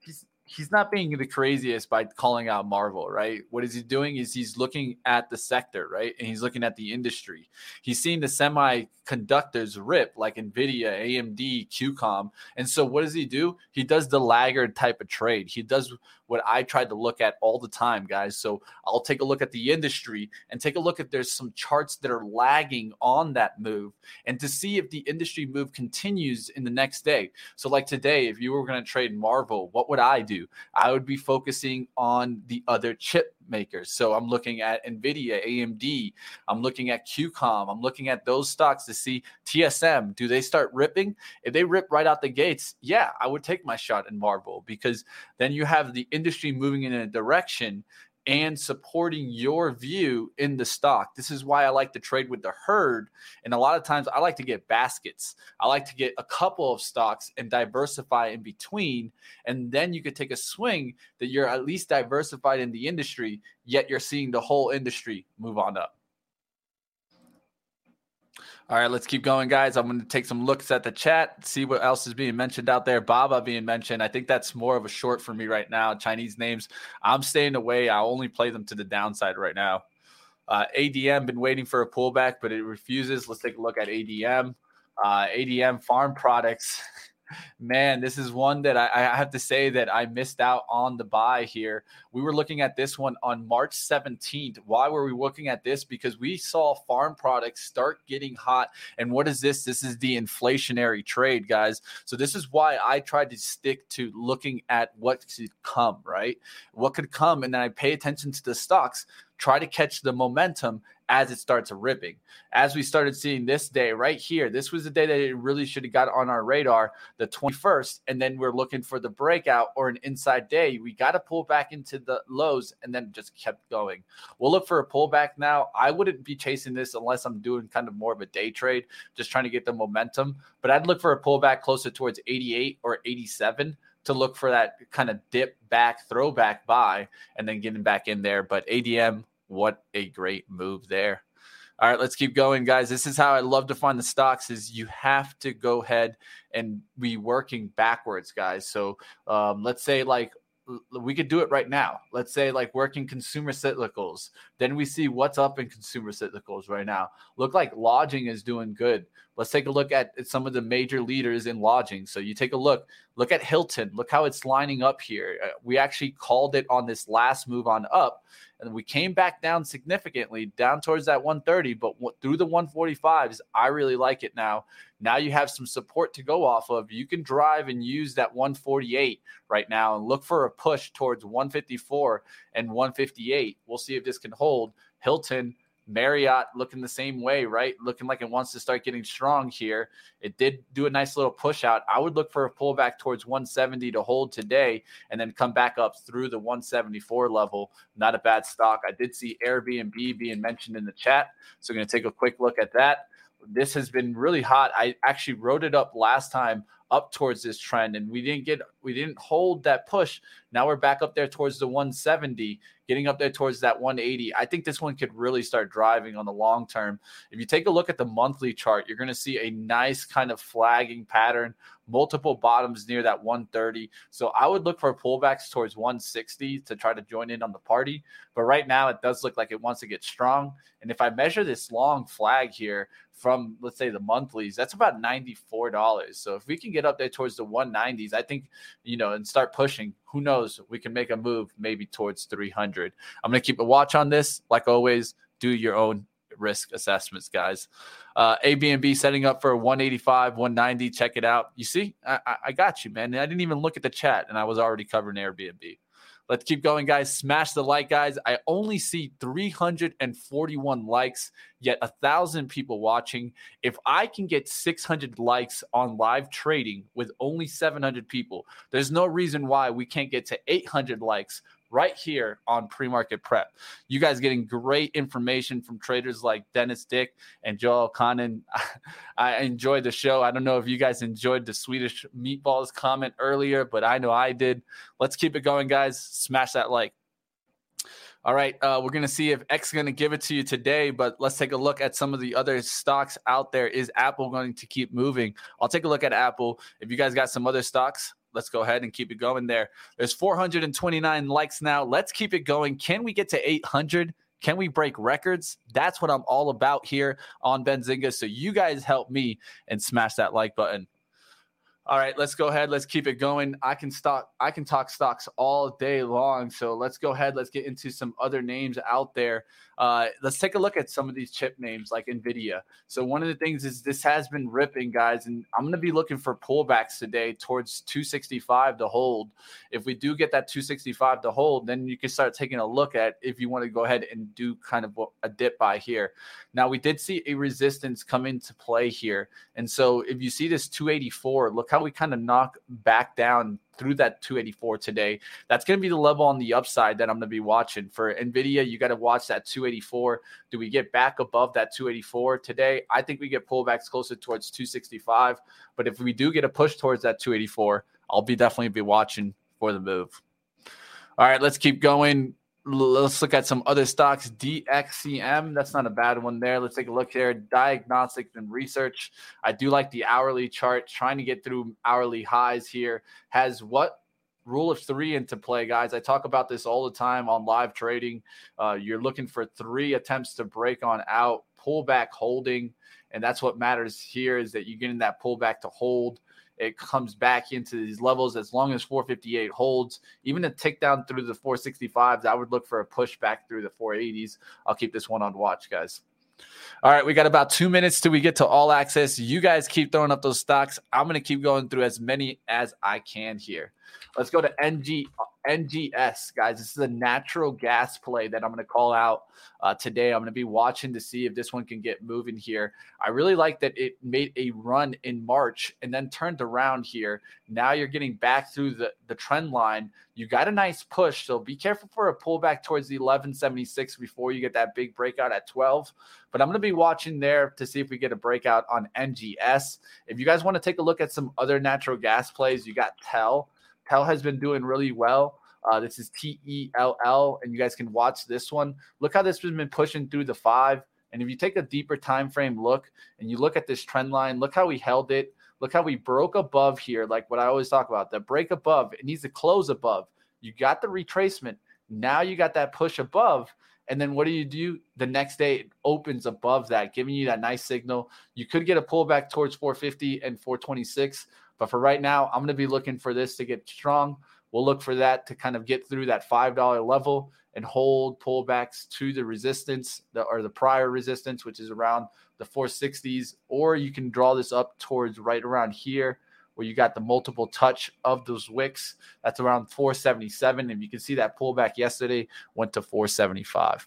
[0.00, 3.42] he's he's not being the craziest by calling out Marvell, right?
[3.50, 6.14] What is he doing is he's looking at the sector, right?
[6.18, 7.50] And he's looking at the industry.
[7.82, 12.30] He's seeing the semiconductors rip like Nvidia, AMD, QCOM.
[12.56, 13.56] And so what does he do?
[13.72, 15.48] He does the laggard type of trade.
[15.50, 15.92] He does
[16.26, 18.36] what I tried to look at all the time, guys.
[18.36, 21.52] So I'll take a look at the industry and take a look at there's some
[21.54, 23.92] charts that are lagging on that move
[24.24, 27.30] and to see if the industry move continues in the next day.
[27.56, 30.46] So, like today, if you were going to trade Marvell, what would I do?
[30.74, 33.90] I would be focusing on the other chip makers.
[33.90, 36.12] So I'm looking at Nvidia, AMD,
[36.48, 40.14] I'm looking at QCOM, I'm looking at those stocks to see TSM.
[40.16, 41.16] Do they start ripping?
[41.42, 44.64] If they rip right out the gates, yeah, I would take my shot in Marvell
[44.66, 45.04] because
[45.38, 47.84] then you have the industry moving in a direction
[48.26, 51.14] and supporting your view in the stock.
[51.14, 53.08] This is why I like to trade with the herd.
[53.44, 55.36] And a lot of times I like to get baskets.
[55.60, 59.12] I like to get a couple of stocks and diversify in between.
[59.44, 63.40] And then you could take a swing that you're at least diversified in the industry,
[63.64, 65.96] yet you're seeing the whole industry move on up.
[68.68, 69.76] All right, let's keep going, guys.
[69.76, 72.68] I'm going to take some looks at the chat, see what else is being mentioned
[72.68, 73.00] out there.
[73.00, 74.02] Baba being mentioned.
[74.02, 75.94] I think that's more of a short for me right now.
[75.94, 76.68] Chinese names.
[77.02, 77.88] I'm staying away.
[77.88, 79.84] I only play them to the downside right now.
[80.48, 83.28] Uh, ADM been waiting for a pullback, but it refuses.
[83.28, 84.54] Let's take a look at ADM.
[85.02, 86.82] Uh, ADM Farm Products.
[87.58, 90.96] Man, this is one that I, I, have to say that I missed out on
[90.96, 91.84] the buy here.
[92.12, 94.58] We were looking at this one on March 17th.
[94.64, 95.84] Why were we looking at this?
[95.84, 98.70] Because we saw farm products start getting hot.
[98.98, 99.64] And what is this?
[99.64, 101.82] This is the inflationary trade, guys.
[102.04, 106.38] So this is why I tried to stick to looking at what could come, right?
[106.72, 109.06] What could come, and then I pay attention to the stocks
[109.38, 112.16] try to catch the momentum as it starts ripping.
[112.52, 115.64] As we started seeing this day right here, this was the day that it really
[115.64, 118.00] should have got on our radar, the 21st.
[118.08, 120.78] And then we're looking for the breakout or an inside day.
[120.78, 124.02] We got to pull back into the lows and then just kept going.
[124.38, 125.68] We'll look for a pullback now.
[125.74, 128.86] I wouldn't be chasing this unless I'm doing kind of more of a day trade,
[129.16, 130.36] just trying to get the momentum.
[130.60, 134.76] But I'd look for a pullback closer towards 88 or 87 to look for that
[134.90, 138.42] kind of dip back, throwback buy, and then getting back in there.
[138.42, 141.22] But ADM, what a great move there.
[141.78, 142.88] All right, let's keep going, guys.
[142.88, 146.16] This is how I love to find the stocks: is you have to go ahead
[146.54, 148.66] and be working backwards, guys.
[148.66, 148.96] So
[149.26, 150.32] um, let's say like
[151.00, 152.00] we could do it right now.
[152.12, 154.30] Let's say like working consumer cyclicals.
[154.58, 157.10] Then we see what's up in consumer cyclicals right now.
[157.36, 159.06] Look like lodging is doing good.
[159.36, 162.06] Let's take a look at some of the major leaders in lodging.
[162.06, 163.90] So you take a look, look at Hilton.
[163.92, 165.38] Look how it's lining up here.
[165.44, 168.24] Uh, we actually called it on this last move on up
[168.60, 173.66] and we came back down significantly down towards that 130 but through the 145s i
[173.66, 174.64] really like it now
[175.00, 178.34] now you have some support to go off of you can drive and use that
[178.34, 182.22] 148 right now and look for a push towards 154
[182.54, 185.54] and 158 we'll see if this can hold hilton
[185.88, 187.74] Marriott looking the same way, right?
[187.80, 189.90] Looking like it wants to start getting strong here.
[190.20, 191.82] It did do a nice little push out.
[191.92, 195.78] I would look for a pullback towards 170 to hold today and then come back
[195.78, 197.70] up through the 174 level.
[197.96, 198.82] Not a bad stock.
[198.86, 201.28] I did see Airbnb being mentioned in the chat.
[201.60, 203.06] So I'm going to take a quick look at that.
[203.48, 204.72] This has been really hot.
[204.74, 208.60] I actually wrote it up last time up towards this trend and we didn't get
[208.86, 210.20] we didn't hold that push.
[210.52, 214.46] Now we're back up there towards the 170 getting up there towards that 180 i
[214.46, 217.00] think this one could really start driving on the long term.
[217.32, 220.04] If you take a look at the monthly chart you're going to see a nice
[220.04, 221.52] kind of flagging pattern
[221.88, 226.94] multiple bottoms near that 130 so i would look for pullbacks towards 160 to try
[226.94, 228.04] to join in on the party.
[228.34, 230.52] But right now it does look like it wants to get strong.
[230.80, 235.02] And if i measure this long flag here from let's say the monthlies, that's about
[235.02, 236.14] $94.
[236.14, 238.50] So if we can get up there towards the 190s, I think,
[238.84, 242.92] you know, and start pushing, who knows, we can make a move maybe towards 300.
[243.22, 244.42] I'm going to keep a watch on this.
[244.50, 246.06] Like always, do your own
[246.38, 247.68] risk assessments, guys.
[248.14, 250.90] Uh, Airbnb setting up for 185, 190.
[250.90, 251.52] Check it out.
[251.56, 253.14] You see, I, I got you, man.
[253.14, 255.78] I didn't even look at the chat and I was already covering Airbnb.
[256.28, 257.14] Let's keep going, guys.
[257.14, 258.18] Smash the like, guys.
[258.26, 261.30] I only see 341 likes,
[261.60, 263.32] yet a thousand people watching.
[263.62, 269.06] If I can get 600 likes on live trading with only 700 people, there's no
[269.06, 271.42] reason why we can't get to 800 likes
[271.76, 273.52] right here on pre-market prep.
[273.86, 278.40] You guys getting great information from traders like Dennis Dick and Joel Elconin.
[279.18, 280.22] I enjoyed the show.
[280.22, 284.10] I don't know if you guys enjoyed the Swedish meatballs comment earlier, but I know
[284.10, 284.62] I did.
[284.98, 286.02] Let's keep it going, guys.
[286.02, 286.94] Smash that like.
[288.24, 290.90] All right, uh, we're gonna see if X is gonna give it to you today,
[290.90, 293.68] but let's take a look at some of the other stocks out there.
[293.68, 295.34] Is Apple going to keep moving?
[295.60, 296.58] I'll take a look at Apple.
[296.80, 299.70] If you guys got some other stocks, let's go ahead and keep it going there.
[299.96, 301.84] There's 429 likes now.
[301.84, 302.76] Let's keep it going.
[302.78, 304.14] Can we get to 800?
[304.40, 305.58] Can we break records?
[305.72, 308.12] That's what I'm all about here on Benzinga.
[308.12, 309.38] So you guys help me
[309.68, 310.86] and smash that like button.
[311.88, 312.68] All right, let's go ahead.
[312.68, 313.54] Let's keep it going.
[313.62, 316.50] I can stock I can talk stocks all day long.
[316.50, 317.36] So let's go ahead.
[317.36, 319.44] Let's get into some other names out there.
[319.78, 322.62] Uh, let's take a look at some of these chip names like Nvidia.
[322.86, 325.78] So one of the things is this has been ripping, guys, and I'm going to
[325.78, 329.30] be looking for pullbacks today towards 265 to hold.
[329.70, 332.94] If we do get that 265 to hold, then you can start taking a look
[332.94, 336.12] at if you want to go ahead and do kind of a dip by here.
[336.54, 340.48] Now we did see a resistance come into play here, and so if you see
[340.48, 345.20] this 284, look how we kind of knock back down through that 284 today.
[345.48, 347.88] That's going to be the level on the upside that I'm going to be watching.
[347.88, 350.20] For Nvidia, you got to watch that 284.
[350.50, 352.82] Do we get back above that 284 today?
[352.90, 355.38] I think we get pullbacks closer towards 265.
[355.76, 359.34] But if we do get a push towards that 284, I'll be definitely be watching
[359.58, 360.22] for the move.
[361.18, 362.34] All right, let's keep going
[362.66, 364.30] let's look at some other stocks.
[364.30, 366.58] DXCM, that's not a bad one there.
[366.58, 367.32] Let's take a look here.
[367.32, 369.12] Diagnostics and research.
[369.44, 373.02] I do like the hourly chart, trying to get through hourly highs here.
[373.28, 374.00] Has what?
[374.44, 375.92] Rule of three into play, guys.
[375.92, 378.22] I talk about this all the time on live trading.
[378.58, 382.72] Uh, you're looking for three attempts to break on out, pullback holding.
[383.10, 386.20] And that's what matters here is that you're getting that pullback to hold
[386.58, 390.00] it comes back into these levels as long as 458 holds.
[390.24, 393.62] Even a tick down through the 465s, I would look for a push back through
[393.62, 394.38] the 480s.
[394.66, 396.02] I'll keep this one on watch, guys.
[396.82, 399.18] All right, we got about two minutes till we get to all access.
[399.18, 400.78] You guys keep throwing up those stocks.
[400.92, 403.72] I'm going to keep going through as many as I can here.
[404.16, 405.06] Let's go to NG
[405.48, 406.58] NGS, guys.
[406.58, 409.24] This is a natural gas play that I'm going to call out
[409.60, 410.12] uh, today.
[410.12, 412.72] I'm going to be watching to see if this one can get moving here.
[413.04, 417.22] I really like that it made a run in March and then turned around here.
[417.48, 419.90] Now you're getting back through the, the trend line.
[420.14, 424.32] You got a nice push, so be careful for a pullback towards the 1176 before
[424.32, 425.92] you get that big breakout at 12.
[426.32, 428.88] But I'm going to be watching there to see if we get a breakout on
[428.96, 429.78] NGS.
[430.06, 432.74] If you guys want to take a look at some other natural gas plays, you
[432.74, 433.48] got TELL.
[433.88, 435.40] TELL has been doing really well.
[435.70, 438.74] Uh, this is T E L L, and you guys can watch this one.
[439.00, 440.82] Look how this has been pushing through the five.
[441.12, 442.90] And if you take a deeper time frame look
[443.20, 445.34] and you look at this trend line, look how we held it.
[445.60, 448.10] Look how we broke above here, like what I always talk about.
[448.10, 450.08] The break above, it needs to close above.
[450.40, 451.56] You got the retracement.
[451.88, 453.54] Now you got that push above.
[453.88, 454.80] And then what do you do?
[454.96, 458.10] The next day it opens above that, giving you that nice signal.
[458.34, 461.26] You could get a pullback towards 450 and 426.
[461.58, 464.16] But for right now, I'm going to be looking for this to get strong.
[464.52, 468.88] We'll look for that to kind of get through that $5 level and hold pullbacks
[468.90, 472.06] to the resistance or the prior resistance, which is around
[472.38, 473.36] the 460s.
[473.48, 476.18] Or you can draw this up towards right around here
[476.54, 478.96] where you got the multiple touch of those wicks.
[479.22, 480.70] That's around 477.
[480.70, 483.86] And you can see that pullback yesterday went to 475.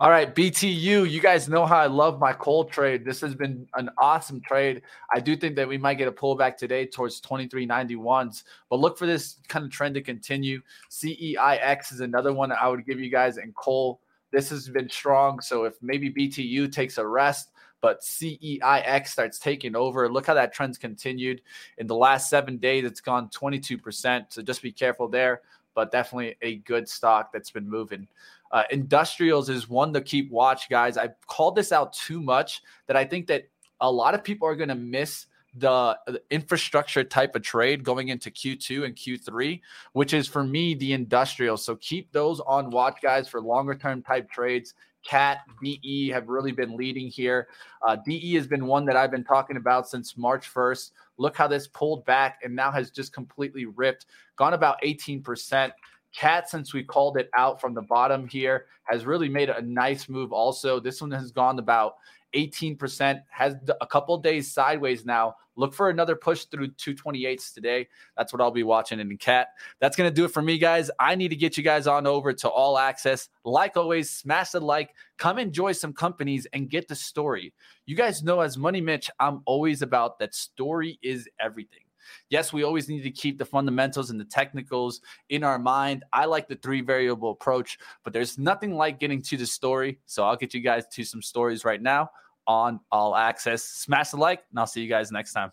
[0.00, 3.04] All right, BTU, you guys know how I love my coal trade.
[3.04, 4.80] This has been an awesome trade.
[5.14, 9.04] I do think that we might get a pullback today towards 2391s, but look for
[9.04, 10.62] this kind of trend to continue.
[10.90, 14.00] CEIX is another one I would give you guys in coal.
[14.32, 15.42] This has been strong.
[15.42, 17.50] So if maybe BTU takes a rest,
[17.82, 20.08] but CEIX starts taking over.
[20.08, 21.42] Look how that trend's continued.
[21.76, 24.24] In the last seven days, it's gone 22%.
[24.30, 25.42] So just be careful there,
[25.74, 28.06] but definitely a good stock that's been moving.
[28.52, 30.96] Uh, industrials is one to keep watch, guys.
[30.96, 33.48] I've called this out too much that I think that
[33.80, 35.26] a lot of people are going to miss
[35.56, 39.60] the, the, infrastructure type of trade going into Q2 and Q3,
[39.92, 41.56] which is for me the industrial.
[41.56, 44.74] So keep those on watch, guys, for longer term type trades.
[45.04, 47.48] CAT, DE have really been leading here.
[47.86, 50.92] Uh, DE has been one that I've been talking about since March 1st.
[51.18, 54.06] Look how this pulled back and now has just completely ripped,
[54.36, 55.72] gone about 18%.
[56.12, 60.08] Cat, since we called it out from the bottom here, has really made a nice
[60.08, 60.32] move.
[60.32, 61.94] Also, this one has gone about
[62.34, 65.34] 18%, has a couple days sideways now.
[65.56, 67.88] Look for another push through 228s today.
[68.16, 69.48] That's what I'll be watching in Cat.
[69.80, 70.90] That's going to do it for me, guys.
[70.98, 73.28] I need to get you guys on over to All Access.
[73.44, 77.52] Like always, smash the like, come enjoy some companies, and get the story.
[77.84, 81.80] You guys know, as Money Mitch, I'm always about that story is everything.
[82.28, 86.04] Yes, we always need to keep the fundamentals and the technicals in our mind.
[86.12, 89.98] I like the three variable approach, but there's nothing like getting to the story.
[90.06, 92.10] So I'll get you guys to some stories right now
[92.46, 93.64] on All Access.
[93.64, 95.52] Smash the like, and I'll see you guys next time.